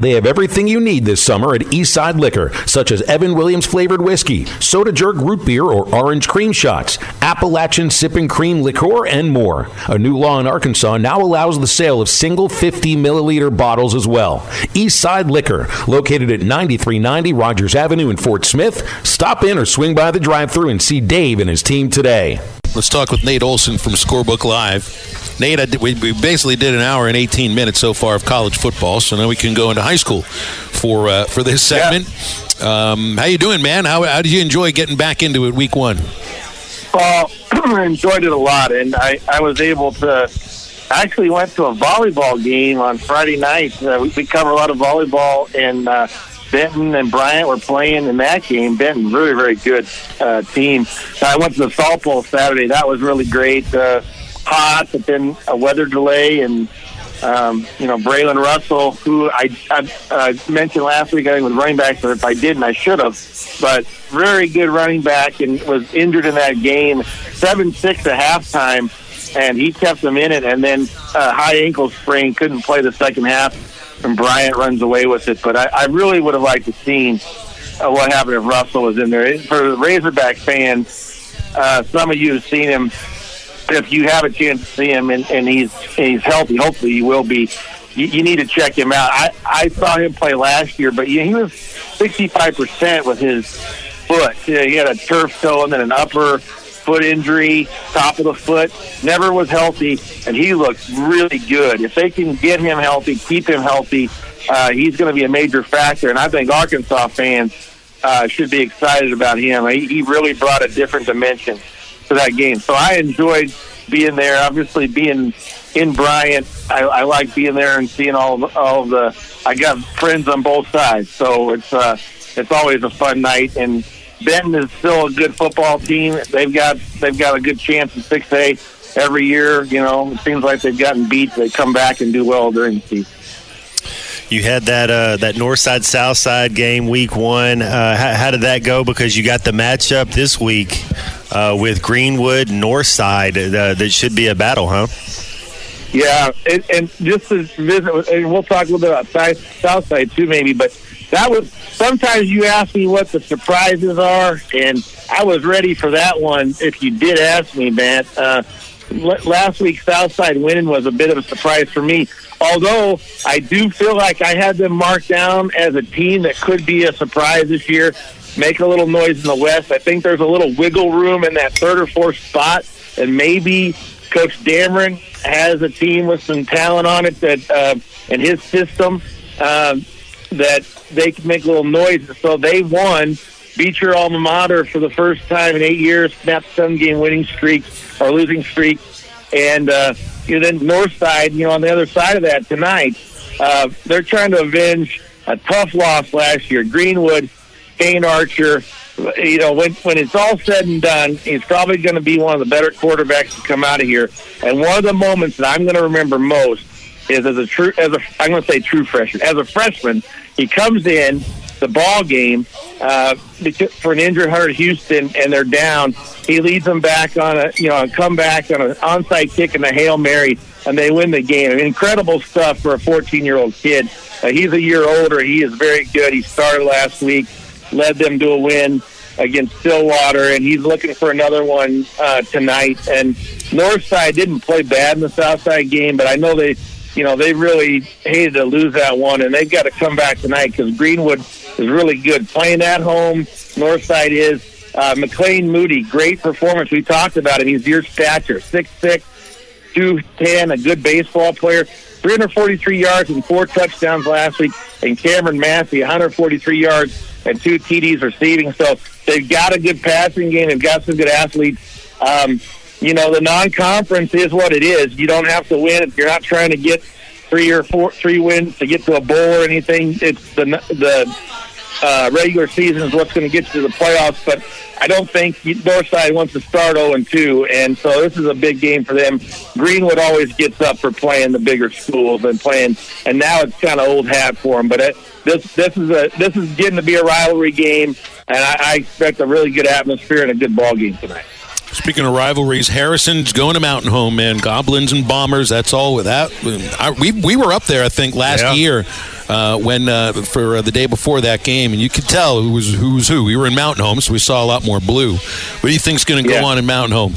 [0.00, 4.00] They have everything you need this summer at Eastside Liquor, such as Evan Williams flavored
[4.00, 9.68] whiskey, soda jerk root beer or orange cream shots, Appalachian sipping cream liqueur, and more.
[9.88, 14.08] A new law in Arkansas now allows the sale of single 50 milliliter bottles as
[14.08, 14.38] well.
[14.72, 18.88] Eastside Liquor, located at 9390 Rogers Avenue in Fort Smith.
[19.06, 22.40] Stop in or swing by the drive through and see Dave and his team today.
[22.72, 25.40] Let's talk with Nate Olson from Scorebook Live.
[25.40, 28.24] Nate, I did, we, we basically did an hour and 18 minutes so far of
[28.24, 32.06] college football, so now we can go into high school for uh, for this segment.
[32.62, 33.86] Um, how you doing, man?
[33.86, 35.98] How, how did you enjoy getting back into it week one?
[36.94, 40.30] Well, I enjoyed it a lot, and I, I was able to.
[40.92, 43.80] Actually went to a volleyball game on Friday night.
[43.80, 46.08] Uh, we, we cover a lot of volleyball, and uh,
[46.50, 48.76] Benton and Bryant were playing in that game.
[48.76, 49.86] Benton, really, very good
[50.20, 50.86] uh, team.
[51.22, 52.66] I went to the softball Saturday.
[52.66, 53.72] That was really great.
[53.74, 54.02] Uh,
[54.44, 56.68] hot, but then a weather delay, and
[57.22, 61.52] Um, you know, Braylon Russell, who I, I uh, mentioned last week, I think with
[61.52, 63.12] running backs, or if I didn't, I should have.
[63.60, 67.02] But very good running back and was injured in that game,
[67.34, 68.88] seven six at halftime,
[69.36, 70.44] and he kept them in it.
[70.44, 73.52] And then uh, high ankle sprain, couldn't play the second half,
[74.04, 75.40] and Bryant runs away with it.
[75.42, 77.16] But I, I really would have liked to seen
[77.80, 79.38] uh, what happened if Russell was in there.
[79.38, 82.90] For the Razorback fans, uh, some of you have seen him
[83.72, 86.92] if you have a chance to see him and, and he's and he's healthy, hopefully
[86.92, 87.48] he will be.
[87.94, 89.10] You, you need to check him out.
[89.12, 93.18] I I saw him play last year, but yeah, he was sixty five percent with
[93.18, 93.46] his
[94.06, 94.36] foot.
[94.46, 96.40] Yeah, he had a turf toe and then an upper
[96.90, 98.72] foot injury, top of the foot.
[99.04, 99.92] Never was healthy,
[100.26, 101.82] and he looked really good.
[101.82, 104.10] If they can get him healthy, keep him healthy,
[104.48, 106.10] uh, he's going to be a major factor.
[106.10, 107.54] And I think Arkansas fans
[108.02, 109.68] uh, should be excited about him.
[109.68, 111.60] He, he really brought a different dimension
[112.08, 112.58] to that game.
[112.58, 113.54] So I enjoyed
[113.88, 114.42] being there.
[114.44, 115.32] Obviously, being
[115.76, 119.48] in Bryant, I, I like being there and seeing all of, all of the.
[119.48, 121.96] I got friends on both sides, so it's uh,
[122.36, 123.56] it's always a fun night.
[123.56, 123.84] And
[124.24, 126.18] Benton is still a good football team.
[126.30, 128.56] They've got they've got a good chance in six A
[128.96, 129.64] every year.
[129.64, 131.34] You know, it seems like they've gotten beat.
[131.34, 133.16] They come back and do well during the season.
[134.30, 137.62] You had that uh, that north side south side game week one.
[137.62, 138.84] Uh, how, how, did that go?
[138.84, 140.84] Because you got the matchup this week
[141.32, 143.36] uh, with Greenwood north side.
[143.36, 144.86] Uh, that should be a battle, huh?
[145.92, 149.86] Yeah, and, and just to visit, and we'll talk a little bit about south, south
[149.88, 150.52] side too, maybe.
[150.52, 150.70] But
[151.10, 154.78] that was sometimes you ask me what the surprises are, and
[155.10, 156.54] I was ready for that one.
[156.60, 158.06] If you did ask me, Matt.
[158.16, 158.42] Uh,
[158.92, 162.08] last week Southside winning was a bit of a surprise for me.
[162.40, 166.64] Although I do feel like I had them marked down as a team that could
[166.64, 167.94] be a surprise this year,
[168.36, 169.70] make a little noise in the West.
[169.70, 172.68] I think there's a little wiggle room in that third or fourth spot,
[172.98, 173.72] and maybe
[174.10, 177.74] Coach Dameron has a team with some talent on it that uh,
[178.08, 179.02] in his system
[179.38, 179.76] uh,
[180.30, 182.10] that they can make little noise.
[182.18, 183.16] So they won
[183.56, 187.24] beat your alma mater for the first time in eight years, snapped seven game winning
[187.24, 187.64] streak
[188.00, 188.80] or losing streak,
[189.32, 189.94] and uh,
[190.26, 192.96] you know, then Northside, you know, on the other side of that tonight,
[193.38, 196.64] uh, they're trying to avenge a tough loss last year.
[196.64, 197.28] Greenwood,
[197.78, 198.62] Kane Archer,
[199.16, 202.34] you know, when when it's all said and done, he's probably going to be one
[202.34, 204.10] of the better quarterbacks to come out of here.
[204.42, 206.66] And one of the moments that I'm going to remember most
[207.10, 210.02] is as a true, as a I'm going to say true freshman, as a freshman,
[210.36, 211.22] he comes in
[211.60, 212.46] the ball game
[212.80, 215.92] uh, for an injured Hunter Houston, and they're down.
[216.26, 219.64] He leads them back on a you know a comeback on an onside kick and
[219.64, 221.58] a hail mary, and they win the game.
[221.58, 223.88] Incredible stuff for a 14 year old kid.
[224.22, 225.20] Uh, he's a year older.
[225.20, 226.12] He is very good.
[226.12, 227.26] He started last week,
[227.72, 228.82] led them to a win
[229.18, 232.88] against Stillwater, and he's looking for another one uh, tonight.
[232.88, 233.14] And
[233.50, 236.54] Northside didn't play bad in the Southside game, but I know they
[236.94, 240.18] you know, they really hated to lose that one, and they've got to come back
[240.18, 242.28] tonight because Greenwood is really good.
[242.28, 243.24] Playing at home,
[243.56, 244.46] Northside is.
[244.72, 246.70] Uh, McLean Moody, great performance.
[246.70, 247.48] We talked about him.
[247.48, 249.02] He's your stature, 6'6",
[249.74, 251.64] 210, a good baseball player.
[251.64, 254.52] 343 yards and four touchdowns last week.
[254.82, 258.52] And Cameron Massey, 143 yards and two TDs receiving.
[258.52, 258.76] So
[259.06, 260.48] they've got a good passing game.
[260.48, 261.92] They've got some good athletes.
[262.00, 262.40] Um,
[262.80, 264.98] you know, the non-conference is what it is.
[264.98, 268.58] You don't have to win you're not trying to get three or four, three wins
[268.58, 269.96] to get to a bowl or anything.
[270.00, 271.16] It's the the
[271.82, 274.24] uh, regular season is what's going to get you to the playoffs.
[274.24, 274.44] But
[274.80, 278.34] I don't think Northside wants to start 0 and 2, and so this is a
[278.34, 279.20] big game for them.
[279.54, 283.80] Greenwood always gets up for playing the bigger schools and playing, and now it's kind
[283.80, 284.68] of old hat for them.
[284.68, 287.94] But it, this this is a this is getting to be a rivalry game,
[288.28, 291.24] and I, I expect a really good atmosphere and a good ball game tonight.
[291.72, 294.38] Speaking of rivalries, Harrison's going to Mountain Home, man.
[294.38, 295.48] Goblins and Bombers.
[295.48, 295.94] That's all.
[295.94, 298.52] Without I, we we were up there, I think, last yeah.
[298.54, 298.84] year
[299.28, 302.50] uh, when uh, for uh, the day before that game, and you could tell who
[302.50, 303.22] was who was who.
[303.22, 305.14] We were in Mountain Home, so we saw a lot more blue.
[305.14, 306.44] What do you think's going to go yeah.
[306.44, 307.14] on in Mountain Home?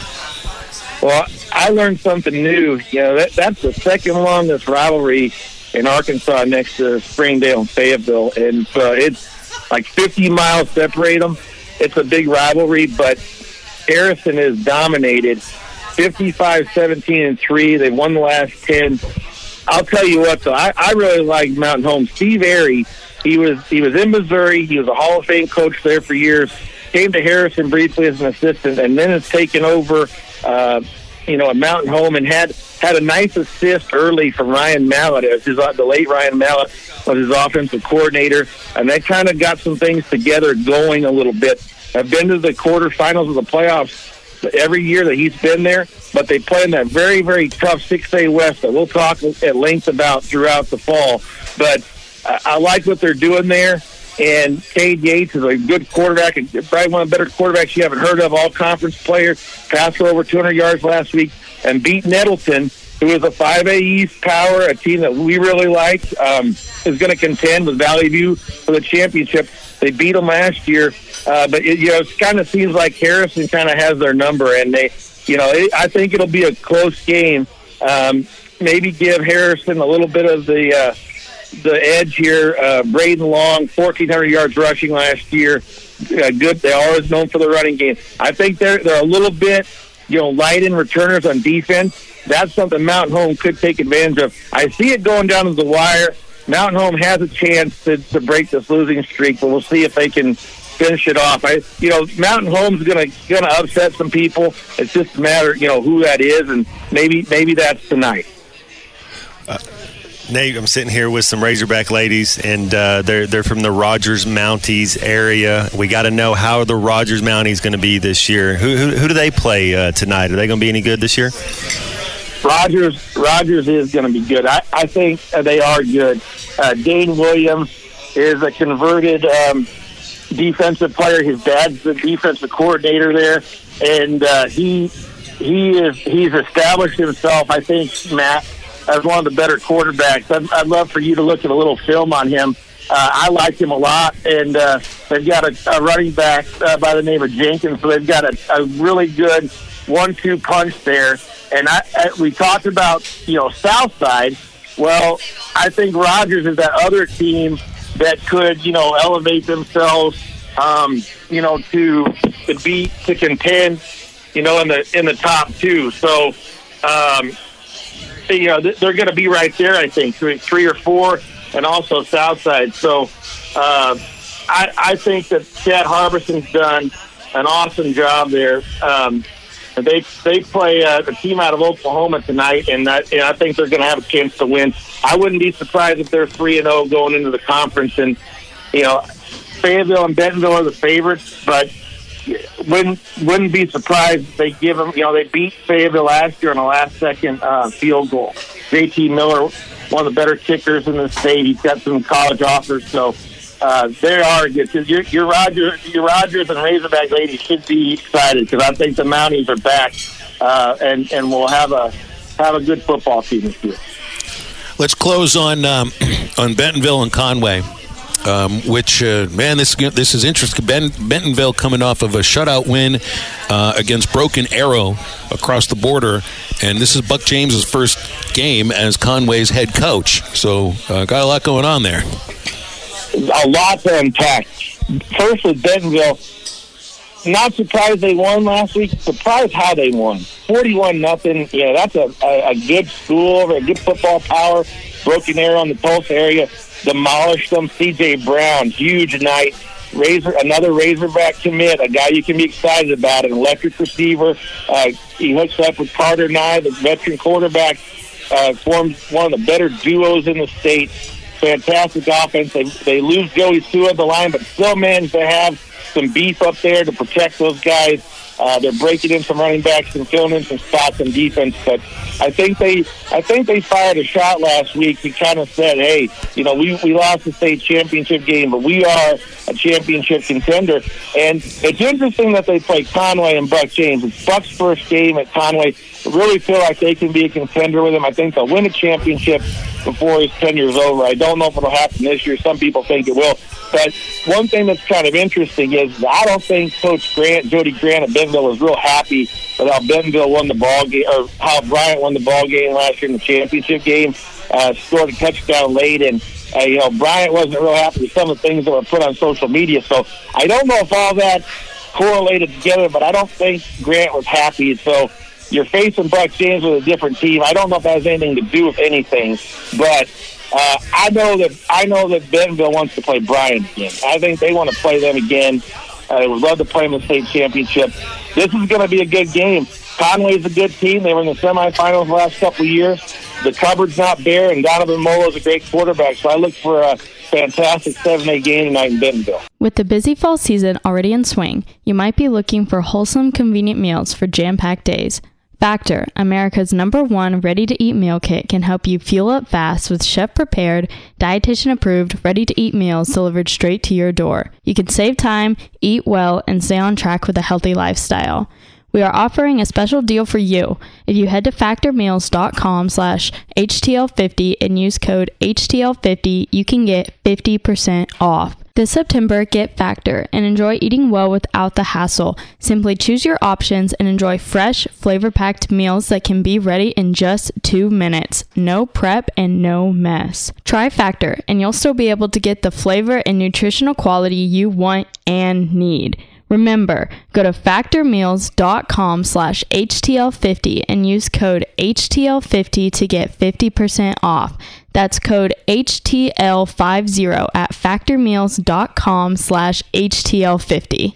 [1.02, 2.80] Well, I learned something new.
[2.92, 5.34] You know, that, that's the second longest rivalry
[5.74, 11.38] in Arkansas next to Springdale and Fayetteville, and so it's like 50 miles separate them.
[11.80, 13.18] It's a big rivalry, but
[13.88, 17.78] Harrison is dominated 55 17 and 3.
[17.78, 19.00] They've won the last 10.
[19.68, 22.06] I'll tell you what, though, I, I really like Mountain Home.
[22.08, 22.86] Steve Airy,
[23.24, 24.66] he was he was in Missouri.
[24.66, 26.52] He was a Hall of Fame coach there for years.
[26.92, 30.08] Came to Harrison briefly as an assistant, and then has taken over,
[30.44, 30.82] uh,
[31.26, 35.24] you know, a Mountain Home and had had a nice assist early from Ryan Mallett
[35.24, 36.70] as his the late Ryan Mallett
[37.08, 41.34] was his offensive coordinator, and they kind of got some things together going a little
[41.34, 41.62] bit
[41.94, 44.12] have been to the quarterfinals of the playoffs
[44.54, 45.88] every year that he's been there.
[46.14, 49.88] but they play in that very, very tough 6A West that we'll talk at length
[49.88, 51.22] about throughout the fall.
[51.58, 51.82] But
[52.26, 53.82] I, I like what they're doing there.
[54.20, 57.82] And Cade Yates is a good quarterback, and probably one of the better quarterbacks you
[57.82, 59.34] haven't heard of, all conference player,
[59.70, 61.32] passed for over 200 yards last week,
[61.66, 62.70] and beat Nettleton,
[63.00, 67.12] who is a 5A East power, a team that we really like, um, is going
[67.12, 69.48] to contend with Valley View for the championship.
[69.80, 70.94] They beat them last year,
[71.28, 74.14] uh, but it, you know, it kind of seems like Harrison kind of has their
[74.14, 74.92] number, and they,
[75.26, 77.48] you know, it, I think it'll be a close game.
[77.82, 78.26] Um,
[78.62, 80.96] maybe give Harrison a little bit of the uh,
[81.62, 82.56] the edge here.
[82.60, 85.58] Uh, Braden Long, 1,400 yards rushing last year.
[86.04, 86.58] Uh, good.
[86.58, 87.98] They are always known for the running game.
[88.20, 89.68] I think they're they're a little bit,
[90.08, 92.13] you know, light in returners on defense.
[92.28, 94.36] That's something Mountain Home could take advantage of.
[94.54, 96.16] I see it going down to the wire.
[96.48, 99.96] Mountain Home has a chance to, to break this losing streak, but we'll see if
[99.96, 101.46] they can finish it off.
[101.46, 104.54] I, you know, Mountain Home's gonna gonna upset some people.
[104.78, 108.26] It's just a matter, you know, who that is, and maybe maybe that's tonight.
[109.48, 109.58] Uh,
[110.32, 114.26] Nate, I'm sitting here with some Razorback ladies, and uh, they're they're from the Rogers
[114.26, 115.70] Mounties area.
[115.78, 118.56] We got to know how the Rogers Mounties going to be this year.
[118.56, 120.32] Who, who, who do they play uh, tonight?
[120.32, 121.30] Are they going to be any good this year?
[122.44, 124.46] Rogers Rogers is going to be good.
[124.46, 126.22] I, I think they are good.
[126.60, 127.70] Uh, Dane Williams
[128.16, 129.68] is a converted um,
[130.30, 131.24] defensive player.
[131.24, 133.44] His dad's the defensive coordinator there,
[133.84, 137.50] and uh, he he is he's established himself.
[137.50, 138.46] I think Matt
[138.88, 140.30] as one of the better quarterbacks.
[140.30, 142.56] I'd, I'd love for you to look at a little film on him.
[142.90, 144.80] Uh, I like him a lot, and uh,
[145.10, 148.26] they've got a, a running back uh, by the name of Jenkins, so they've got
[148.26, 149.50] a, a really good
[149.88, 151.18] one-two punch there.
[151.54, 154.38] And I, I, we talked about you know Southside.
[154.78, 155.20] Well,
[155.56, 157.60] I think Rogers is that other team
[157.98, 160.18] that could you know elevate themselves,
[160.58, 162.06] um, you know, to
[162.48, 163.82] to beat to contend,
[164.34, 165.92] you know, in the in the top two.
[165.92, 166.34] So.
[166.84, 167.32] Um,
[168.30, 169.76] you know, they're going to be right there.
[169.76, 171.20] I think three, three or four,
[171.54, 172.74] and also Southside.
[172.74, 173.04] So,
[173.56, 173.98] uh,
[174.50, 176.92] I, I think that Chad Harbison's done
[177.36, 178.62] an awesome job there.
[178.82, 179.24] Um,
[179.76, 183.58] they they play uh, a team out of Oklahoma tonight, and, that, and I think
[183.58, 184.74] they're going to have a chance to win.
[185.04, 188.18] I wouldn't be surprised if they're three and zero going into the conference, and
[188.74, 191.72] you know, Fayetteville and Bentonville are the favorites, but
[192.68, 194.92] wouldn't wouldn't be surprised if they give them.
[194.96, 198.34] You know, they beat Fayetteville last year on a last second uh, field goal.
[198.70, 199.50] JT Miller,
[199.90, 201.46] one of the better kickers in the state.
[201.46, 203.14] He's got some college offers, so
[203.64, 204.74] uh, they are good.
[204.90, 209.04] Your, your Rogers, your Rogers and Razorback ladies should be excited because I think the
[209.04, 209.94] Mounties are back,
[210.42, 211.92] uh, and and we'll have a
[212.38, 213.78] have a good football season year.
[214.78, 215.92] Let's close on um,
[216.38, 217.62] on Bentonville and Conway
[218.26, 220.66] um, which uh, man, this this is interesting.
[220.66, 223.00] Ben, Bentonville coming off of a shutout win
[223.50, 224.96] uh, against Broken Arrow
[225.32, 226.22] across the border,
[226.62, 230.22] and this is Buck James's first game as Conway's head coach.
[230.36, 232.04] So uh, got a lot going on there.
[233.14, 234.48] A lot to unpack.
[235.18, 236.18] First with Bentonville,
[237.26, 238.92] not surprised they won last week.
[239.00, 240.20] Surprised how they won.
[240.20, 241.48] Forty-one nothing.
[241.52, 244.64] Yeah, that's a, a, a good school, a good football power.
[245.04, 246.50] Broken Arrow on the Tulsa area
[246.84, 247.70] demolished them.
[247.70, 248.26] C.J.
[248.26, 249.56] Brown, huge night.
[249.94, 254.36] Razor, another Razorback commit, a guy you can be excited about, an electric receiver.
[254.68, 257.78] Uh, he hooks up with Carter Nye, the veteran quarterback,
[258.32, 260.90] uh, forms one of the better duos in the state.
[261.44, 262.54] Fantastic offense.
[262.54, 265.60] They, they lose Joey Sue the line, but still manage to have
[265.94, 268.04] some beef up there to protect those guys.
[268.40, 271.56] Uh, they're breaking in some running backs and filling in some spots in defense.
[271.66, 271.80] But
[272.20, 272.80] I think they,
[273.12, 275.00] I think they fired a shot last week.
[275.00, 278.64] He kind of said, "Hey, you know, we we lost the state championship game, but
[278.64, 279.16] we are
[279.48, 280.82] a championship contender."
[281.18, 284.04] And it's interesting that they play Conway and Buck James.
[284.04, 285.76] It's Buck's first game at Conway.
[286.06, 288.04] I really feel like they can be a contender with him.
[288.04, 289.42] I think they'll win a championship
[289.86, 291.04] before his tenure is over.
[291.04, 292.38] I don't know if it'll happen this year.
[292.38, 293.38] Some people think it will.
[293.72, 293.94] But
[294.26, 298.14] one thing that's kind of interesting is I don't think Coach Grant, Jody Grant at
[298.14, 299.22] Bentonville was real happy
[299.60, 303.02] with how Bentonville won the ball game, or how Bryant won the ball game last
[303.02, 304.16] year in the championship game.
[304.52, 306.24] Uh, scored a touchdown late, and
[306.56, 309.02] uh, you know Bryant wasn't real happy with some of the things that were put
[309.02, 309.82] on social media.
[309.82, 310.06] So
[310.36, 311.44] I don't know if all that
[311.94, 314.76] correlated together, but I don't think Grant was happy.
[314.76, 315.10] So
[315.50, 317.42] you're facing Buck James with a different team.
[317.44, 319.38] I don't know if that has anything to do with anything,
[319.78, 320.10] but
[320.54, 323.92] uh, I know that I know that Bentonville wants to play Bryant again.
[324.06, 325.62] I think they want to play them again.
[326.10, 327.92] Uh, they would love to play in the state championship.
[328.36, 329.66] This is going to be a good game.
[329.98, 331.04] Conway's a good team.
[331.04, 333.00] They were in the semifinals the last couple of years.
[333.44, 336.16] The cupboard's not bare, and Donovan Molo is a great quarterback.
[336.18, 339.42] So I look for a fantastic 7A game tonight in Bentonville.
[339.60, 343.80] With the busy fall season already in swing, you might be looking for wholesome, convenient
[343.80, 345.22] meals for jam packed days.
[345.64, 349.90] Factor, America's number one ready to eat meal kit, can help you fuel up fast
[349.90, 350.92] with chef prepared,
[351.22, 354.52] dietitian approved, ready to eat meals delivered straight to your door.
[354.66, 358.50] You can save time, eat well, and stay on track with a healthy lifestyle.
[358.92, 360.80] We are offering a special deal for you.
[361.08, 368.12] If you head to factormeals.com slash HTL50 and use code HTL50, you can get 50%
[368.20, 368.58] off.
[368.76, 372.40] This September, get Factor and enjoy eating well without the hassle.
[372.58, 377.14] Simply choose your options and enjoy fresh, flavor packed meals that can be ready in
[377.14, 378.46] just two minutes.
[378.56, 380.52] No prep and no mess.
[380.66, 384.72] Try Factor, and you'll still be able to get the flavor and nutritional quality you
[384.72, 386.18] want and need.
[386.54, 394.56] Remember, go to factormeals.com slash HTL50 and use code HTL50 to get 50% off.
[394.94, 401.16] That's code HTL50 at factormeals.com slash HTL50.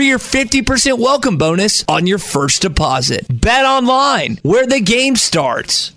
[0.01, 3.23] for your 50% welcome bonus on your first deposit.
[3.29, 5.91] Bet online, where the game starts.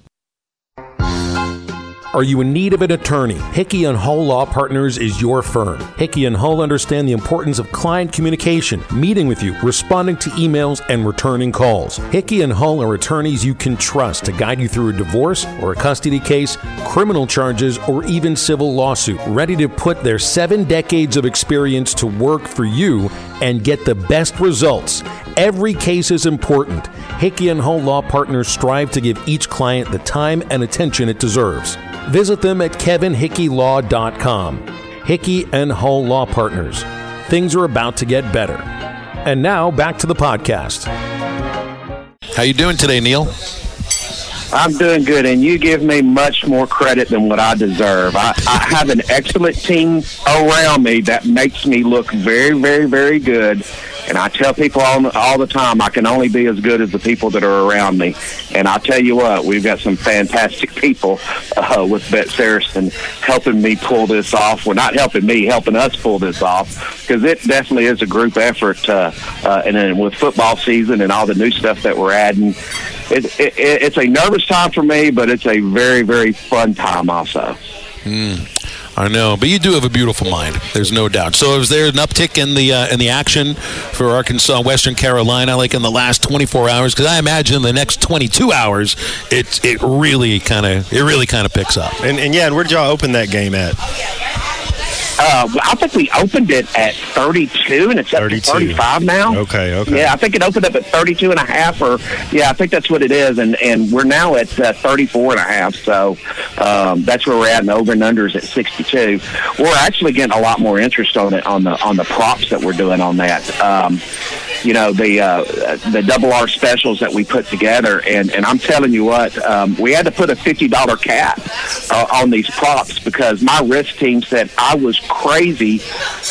[2.14, 3.34] Are you in need of an attorney?
[3.34, 5.80] Hickey and Hull Law Partners is your firm.
[5.96, 10.80] Hickey and Hull understand the importance of client communication, meeting with you, responding to emails,
[10.88, 11.96] and returning calls.
[12.12, 15.72] Hickey and Hull are attorneys you can trust to guide you through a divorce or
[15.72, 16.56] a custody case,
[16.86, 22.06] criminal charges, or even civil lawsuit, ready to put their seven decades of experience to
[22.06, 23.08] work for you
[23.42, 25.02] and get the best results.
[25.36, 26.86] Every case is important.
[27.18, 31.18] Hickey and Hull Law Partners strive to give each client the time and attention it
[31.18, 31.76] deserves.
[32.08, 34.66] Visit them at kevinhickeylaw.com.
[35.04, 36.84] Hickey and Hull Law Partners.
[37.26, 38.58] Things are about to get better.
[39.26, 40.84] And now back to the podcast.
[42.36, 43.26] How you doing today, Neil?
[44.52, 48.14] I'm doing good, and you give me much more credit than what I deserve.
[48.14, 53.18] I, I have an excellent team around me that makes me look very, very, very
[53.18, 53.64] good.
[54.08, 56.92] And I tell people all, all the time, I can only be as good as
[56.92, 58.14] the people that are around me.
[58.54, 61.18] And I tell you what, we've got some fantastic people
[61.56, 62.90] uh, with Bet Saracen
[63.20, 64.66] helping me pull this off.
[64.66, 68.36] Well, not helping me, helping us pull this off because it definitely is a group
[68.36, 68.88] effort.
[68.88, 69.12] Uh,
[69.44, 72.54] uh, and then with football season and all the new stuff that we're adding,
[73.10, 77.08] it, it, it's a nervous time for me, but it's a very, very fun time
[77.08, 77.56] also.
[78.04, 80.56] Mm, I know, but you do have a beautiful mind.
[80.72, 81.34] There's no doubt.
[81.34, 85.56] So, is there an uptick in the uh, in the action for Arkansas, Western Carolina,
[85.56, 86.94] like in the last 24 hours?
[86.94, 88.94] Because I imagine the next 22 hours,
[89.30, 91.92] it it really kind of it really kind of picks up.
[92.02, 93.74] And, and yeah, and where'd y'all open that game at?
[95.18, 98.40] Uh, I think we opened it at 32, and it's up 32.
[98.40, 99.36] to 35 now.
[99.38, 99.98] Okay, okay.
[99.98, 101.98] Yeah, I think it opened up at 32 and a half, or
[102.32, 105.40] yeah, I think that's what it is, and and we're now at uh, 34 and
[105.40, 105.74] a half.
[105.76, 106.16] So
[106.58, 109.20] um, that's where we're at, and over and unders at 62.
[109.58, 112.60] We're actually getting a lot more interest on it on the on the props that
[112.60, 113.60] we're doing on that.
[113.60, 114.00] Um,
[114.64, 115.44] you know the uh,
[115.90, 119.76] the double R specials that we put together, and and I'm telling you what, um,
[119.76, 121.40] we had to put a fifty dollar cap
[121.90, 125.80] uh, on these props because my risk team said I was crazy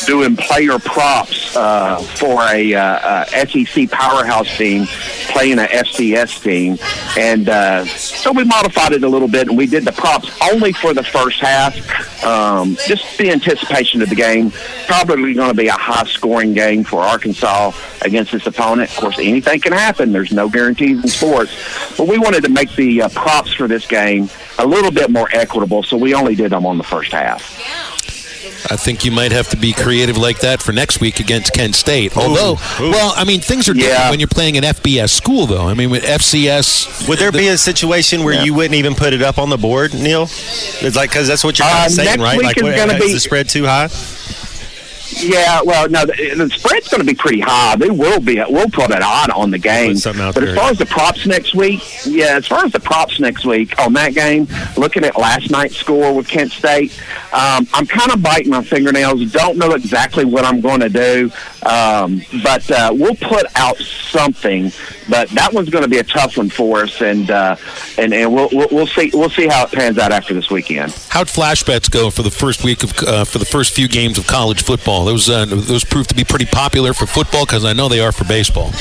[0.06, 4.86] doing player props uh, for a, uh, a SEC powerhouse team
[5.28, 6.78] playing an FCS team,
[7.18, 7.84] and uh,
[8.24, 11.02] so we modified it a little bit, and we did the props only for the
[11.02, 11.76] first half,
[12.24, 14.50] um, just the anticipation of the game.
[14.86, 18.90] Probably going to be a high scoring game for Arkansas against this opponent.
[18.92, 20.10] Of course, anything can happen.
[20.10, 21.52] There's no guarantees in sports,
[21.98, 25.28] but we wanted to make the uh, props for this game a little bit more
[25.34, 27.93] equitable, so we only did them on the first half.
[28.70, 31.74] I think you might have to be creative like that for next week against Kent
[31.74, 32.16] State.
[32.16, 32.90] Although, ooh, ooh.
[32.90, 34.10] well, I mean, things are different yeah.
[34.10, 35.66] when you're playing an FBS school, though.
[35.66, 38.44] I mean, with FCS, would there the, be a situation where yeah.
[38.44, 40.22] you wouldn't even put it up on the board, Neil?
[40.24, 42.42] It's like because that's what you're uh, saying, right?
[42.42, 43.88] Like, what, is, be, is the spread too high?
[45.22, 47.76] Yeah, well, no, the, the spread's going to be pretty high.
[47.76, 48.36] They will be.
[48.48, 49.90] We'll put an odd on the game.
[50.34, 53.44] But as far as the props next week, yeah, as far as the props next
[53.44, 54.46] week on that game,
[54.76, 56.92] looking at last night's score with Kent State,
[57.32, 59.30] um, I'm kind of biting my fingernails.
[59.32, 61.30] Don't know exactly what I'm going to do,
[61.64, 64.72] um, but uh, we'll put out something.
[65.08, 67.56] But that one's going to be a tough one for us, and uh,
[67.98, 70.92] and and we'll, we'll, see we'll see how it pans out after this weekend.
[71.10, 74.18] How'd flash bets go for the first week of uh, for the first few games
[74.18, 75.04] of college football?
[75.04, 78.12] Those uh, those proved to be pretty popular for football because I know they are
[78.12, 78.72] for baseball.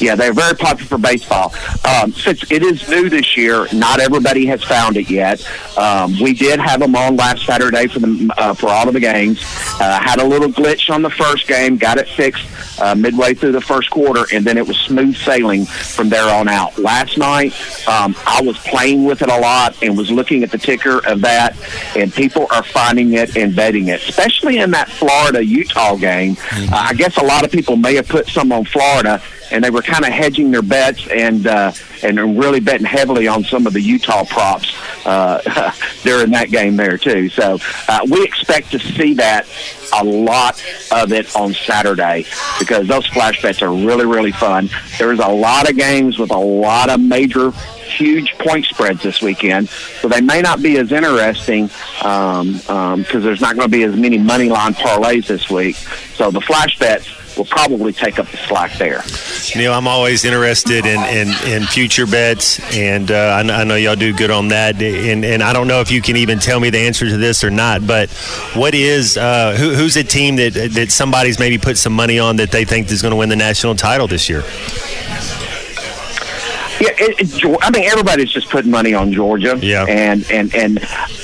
[0.00, 1.52] Yeah, they're very popular for baseball.
[1.84, 5.44] Um, since it is new this year, not everybody has found it yet.
[5.76, 9.00] Um, we did have them on last Saturday for the uh, for all of the
[9.00, 9.40] games.
[9.80, 12.46] Uh, had a little glitch on the first game, got it fixed
[12.80, 16.48] uh, midway through the first quarter, and then it was smooth sailing from there on
[16.48, 16.78] out.
[16.78, 17.52] Last night,
[17.88, 21.20] um, I was playing with it a lot and was looking at the ticker of
[21.22, 21.56] that,
[21.96, 26.36] and people are finding it and betting it, especially in that Florida Utah game.
[26.52, 29.20] Uh, I guess a lot of people may have put some on Florida
[29.50, 31.72] and they were kind of hedging their bets and uh,
[32.02, 34.74] and really betting heavily on some of the Utah props
[35.06, 35.72] uh,
[36.02, 37.28] during that game there too.
[37.28, 39.46] So uh, we expect to see that
[39.94, 42.26] a lot of it on Saturday
[42.58, 44.70] because those flash bets are really really fun.
[44.98, 49.68] There's a lot of games with a lot of major huge point spreads this weekend,
[49.68, 53.82] so they may not be as interesting because um, um, there's not going to be
[53.82, 55.76] as many money line parlays this week.
[56.14, 59.02] So the flash bets will probably take up the slack there.
[59.56, 63.96] Neil, I'm always interested in, in, in future bets, and uh, I, I, know y'all
[63.96, 64.82] do good on that.
[64.82, 67.44] And, and I don't know if you can even tell me the answer to this
[67.44, 68.10] or not, but
[68.54, 72.36] what is uh, who, who's a team that that somebody's maybe put some money on
[72.36, 74.42] that they think is going to win the national title this year?
[76.80, 79.58] Yeah, it, it, I mean everybody's just putting money on Georgia.
[79.60, 80.78] Yeah, and and and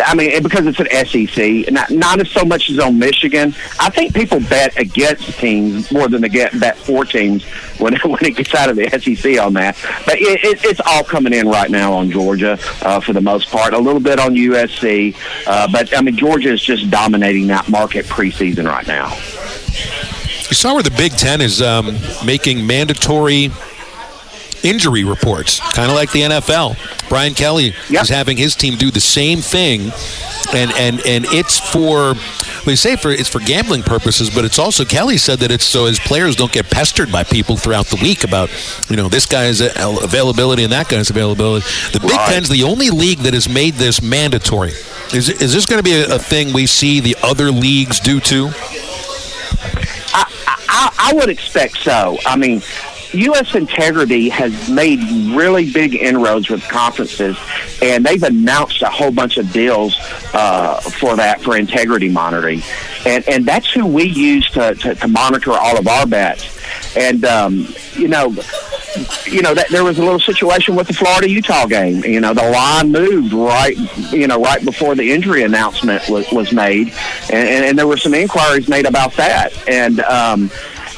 [0.04, 3.54] I mean because it's an SEC, not not as so much as on Michigan.
[3.78, 7.44] I think people bet against teams more than they get bet for teams
[7.78, 9.76] when when it gets out of the SEC on that.
[10.04, 13.50] But it, it, it's all coming in right now on Georgia uh, for the most
[13.50, 13.74] part.
[13.74, 15.14] A little bit on USC,
[15.46, 19.14] uh, but I mean Georgia is just dominating that market preseason right now.
[20.48, 23.50] You saw where the Big Ten is um, making mandatory
[24.64, 27.08] injury reports, kind of like the NFL.
[27.08, 28.02] Brian Kelly yep.
[28.02, 29.92] is having his team do the same thing,
[30.54, 32.14] and and and it's for
[32.66, 35.86] we say for it's for gambling purposes, but it's also Kelly said that it's so
[35.86, 38.50] his players don't get pestered by people throughout the week about
[38.88, 41.66] you know this guy's availability and that guy's availability.
[41.92, 42.32] The Big right.
[42.32, 44.72] Ten's the only league that has made this mandatory.
[45.12, 48.20] Is is this going to be a, a thing we see the other leagues do
[48.20, 48.50] too?
[50.16, 50.30] I,
[50.68, 52.18] I, I would expect so.
[52.26, 52.62] I mean,
[53.14, 53.54] U.S.
[53.54, 55.00] Integrity has made
[55.36, 57.36] really big inroads with conferences,
[57.82, 59.96] and they've announced a whole bunch of deals
[60.32, 62.62] uh, for that for integrity monitoring,
[63.06, 66.50] and and that's who we use to to, to monitor all of our bets.
[66.96, 68.34] And um, you know,
[69.26, 72.04] you know that there was a little situation with the Florida Utah game.
[72.04, 73.76] You know, the line moved right,
[74.12, 76.88] you know, right before the injury announcement was was made,
[77.30, 80.00] and, and, and there were some inquiries made about that, and.
[80.00, 80.50] Um,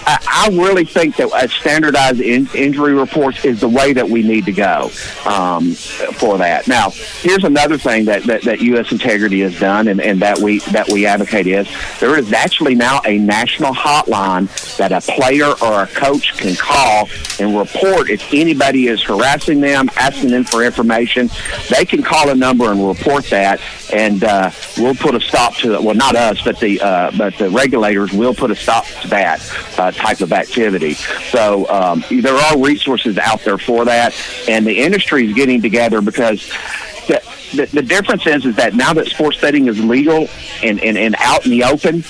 [0.07, 4.45] I, really think that a standardized in, injury reports is the way that we need
[4.47, 4.91] to go
[5.25, 6.69] um, for that.
[6.69, 8.93] Now, here's another thing that, that, that U.S.
[8.93, 13.01] Integrity has done, and, and that we that we advocate is there is actually now
[13.05, 14.47] a national hotline
[14.77, 17.09] that a player or a coach can call
[17.41, 21.29] and report if anybody is harassing them, asking them for information.
[21.71, 23.61] They can call a number and report that,
[23.93, 25.83] and uh, we'll put a stop to it.
[25.83, 29.41] Well, not us, but the uh, but the regulators will put a stop to that.
[29.79, 30.95] Uh, type of activity.
[30.95, 34.15] So um, there are resources out there for that,
[34.49, 36.51] and the industry is getting together because.
[37.07, 37.23] The,
[37.55, 40.27] the, the difference is is that now that sports betting is legal
[40.65, 42.03] and, and, and out in the open,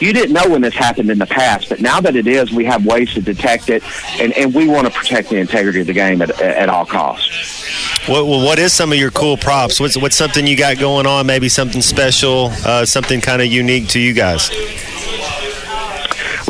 [0.00, 2.64] you didn't know when this happened in the past, but now that it is, we
[2.64, 3.82] have ways to detect it,
[4.20, 7.59] and, and we want to protect the integrity of the game at, at all costs.
[8.10, 9.78] What, what is some of your cool props?
[9.78, 11.26] What's, what's something you got going on?
[11.26, 14.50] Maybe something special, uh, something kind of unique to you guys?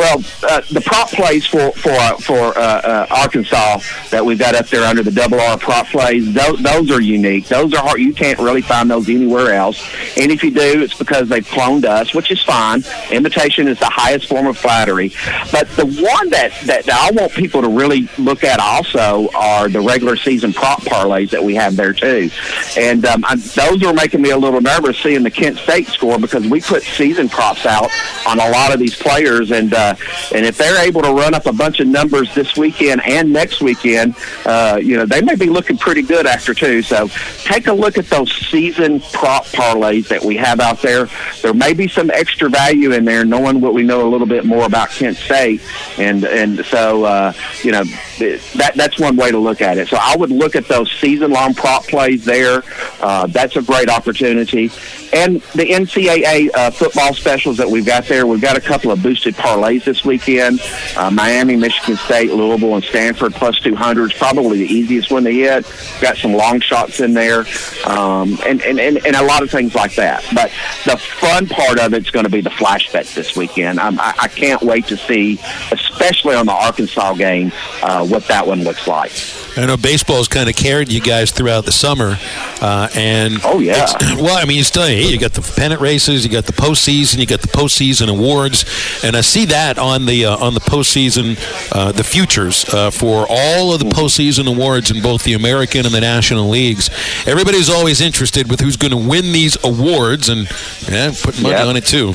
[0.01, 4.55] Well, uh, the prop plays for for uh, for uh, uh, Arkansas that we've got
[4.55, 7.49] up there under the double R prop plays, those, those are unique.
[7.49, 8.01] Those are hard.
[8.01, 9.79] You can't really find those anywhere else.
[10.17, 12.83] And if you do, it's because they've cloned us, which is fine.
[13.11, 15.13] Imitation is the highest form of flattery.
[15.53, 19.83] But the one that, that, I want people to really look at also are the
[19.83, 22.31] regular season prop parlays that we have there too.
[22.75, 26.19] And um, I, those are making me a little nervous seeing the Kent State score
[26.19, 27.91] because we put season props out
[28.27, 29.75] on a lot of these players and.
[29.75, 29.89] Uh,
[30.35, 33.61] and if they're able to run up a bunch of numbers this weekend and next
[33.61, 34.15] weekend,
[34.47, 36.83] uh, you know, they may be looking pretty good after two.
[36.83, 37.09] So
[37.45, 41.09] take a look at those season prop parlays that we have out there.
[41.43, 44.45] There may be some extra value in there, knowing what we know a little bit
[44.45, 45.61] more about Kent State,
[45.99, 47.33] and and so uh,
[47.63, 49.89] you know that that's one way to look at it.
[49.89, 52.63] So I would look at those season long prop plays there.
[53.01, 54.71] Uh, that's a great opportunity,
[55.13, 58.27] and the NCAA uh, football specials that we've got there.
[58.27, 60.61] We've got a couple of boosted parlays plays this weekend.
[60.97, 65.31] Uh, Miami, Michigan State, Louisville, and Stanford plus 200 is probably the easiest one to
[65.31, 65.67] hit.
[66.01, 67.45] Got some long shots in there,
[67.87, 70.25] um, and, and, and, and a lot of things like that.
[70.35, 70.51] But
[70.85, 73.81] the fun part of it's going to be the flash bets this weekend.
[73.81, 75.39] I, I can't wait to see,
[75.73, 77.53] especially on the Arkansas game,
[77.83, 79.13] uh, what that one looks like.
[79.61, 82.17] I know baseball's kind of carried you guys throughout the summer,
[82.63, 83.87] uh, and oh yeah.
[84.21, 87.27] Well, I mean, you still you got the pennant races, you got the postseason, you
[87.27, 88.65] got the postseason awards,
[89.05, 91.39] and I see that on the uh, on the postseason
[91.75, 95.95] uh, the futures uh, for all of the postseason awards in both the American and
[95.95, 96.89] the National leagues.
[97.27, 100.49] Everybody's always interested with who's going to win these awards, and
[100.89, 102.15] yeah, putting money on it too.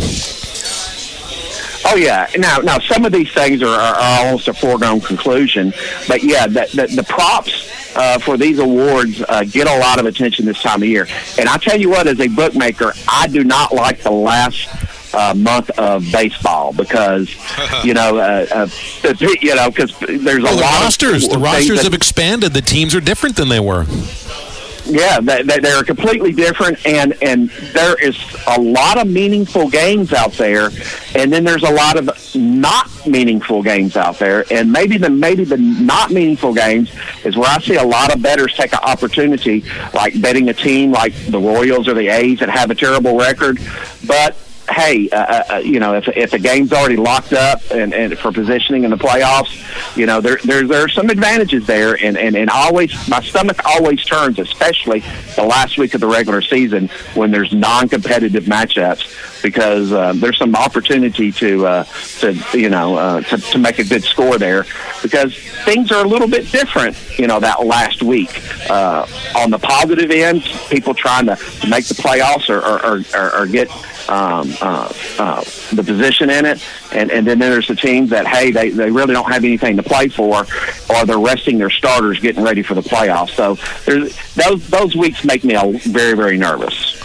[1.88, 2.28] Oh yeah.
[2.38, 5.72] Now, now some of these things are, are, are almost a foregone conclusion,
[6.08, 10.06] but yeah, the the, the props uh, for these awards uh, get a lot of
[10.06, 11.08] attention this time of year.
[11.40, 14.68] And I tell you what, as a bookmaker, I do not like the last.
[15.18, 17.34] Uh, month of baseball because
[17.86, 18.68] you know uh, uh,
[19.42, 22.52] you know because there's Well, a the lot rosters, of the things rosters have expanded.
[22.52, 23.86] The teams are different than they were.
[24.86, 28.18] Yeah, they, they, they're completely different, and and there is
[28.48, 30.70] a lot of meaningful games out there,
[31.16, 35.44] and then there's a lot of not meaningful games out there, and maybe the maybe
[35.44, 36.92] the not meaningful games
[37.24, 39.64] is where I see a lot of bettors take an opportunity,
[39.94, 43.60] like betting a team like the Royals or the A's that have a terrible record,
[44.06, 44.36] but
[44.70, 48.32] hey, uh, uh, you know, if if the game's already locked up and, and for
[48.32, 52.36] positioning in the playoffs, you know, there there there are some advantages there, and and
[52.36, 55.02] and always my stomach always turns, especially
[55.36, 60.56] the last week of the regular season when there's non-competitive matchups, because uh, there's some
[60.56, 61.84] opportunity to uh,
[62.20, 64.66] to you know uh, to to make a good score there,
[65.02, 68.42] because things are a little bit different, you know, that last week.
[68.70, 69.06] Uh,
[69.36, 71.38] on the positive end, people trying to,
[71.68, 73.70] make the playoffs or, or, or, or get
[74.10, 75.44] um, uh, uh,
[75.74, 79.14] the position in it, and and then there's the teams that hey they, they really
[79.14, 80.46] don't have anything to play for,
[80.90, 83.32] or they're resting their starters, getting ready for the playoffs.
[83.32, 87.02] So there's those those weeks make me very very nervous.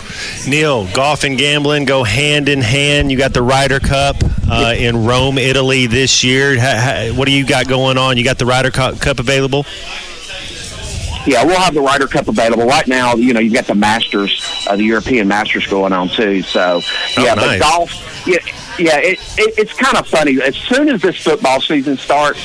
[0.47, 3.11] Neil, golf and gambling go hand in hand.
[3.11, 4.17] You got the Ryder Cup
[4.51, 6.59] uh, in Rome, Italy this year.
[6.59, 8.17] Ha- ha- what do you got going on?
[8.17, 9.65] You got the Ryder Cup available?
[11.31, 13.15] Yeah, we'll have the Ryder Cup available right now.
[13.15, 16.43] You know, you've got the Masters, uh, the European Masters going on too.
[16.43, 16.81] So
[17.17, 17.37] yeah, Oh, nice.
[17.37, 18.39] but golf, yeah,
[18.81, 20.43] yeah, it, it, it's kind of funny.
[20.43, 22.41] As soon as this football season starts,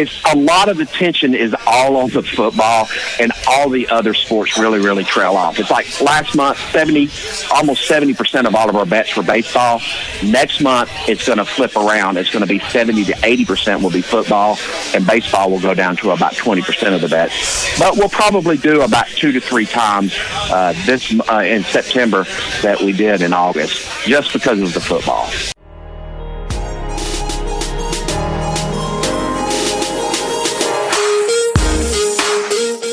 [0.00, 2.88] it's a lot of attention is all on the football,
[3.20, 5.58] and all the other sports really, really trail off.
[5.58, 7.10] It's like last month, seventy,
[7.54, 9.80] almost seventy percent of all of our bets were baseball.
[10.24, 12.16] Next month, it's going to flip around.
[12.16, 14.58] It's going to be seventy to eighty percent will be football,
[14.94, 17.78] and baseball will go down to about twenty percent of the bets.
[17.78, 20.14] But we'll probably do about two to three times
[20.50, 22.24] uh, this uh, in September
[22.62, 25.30] that we did in August, just because of the football.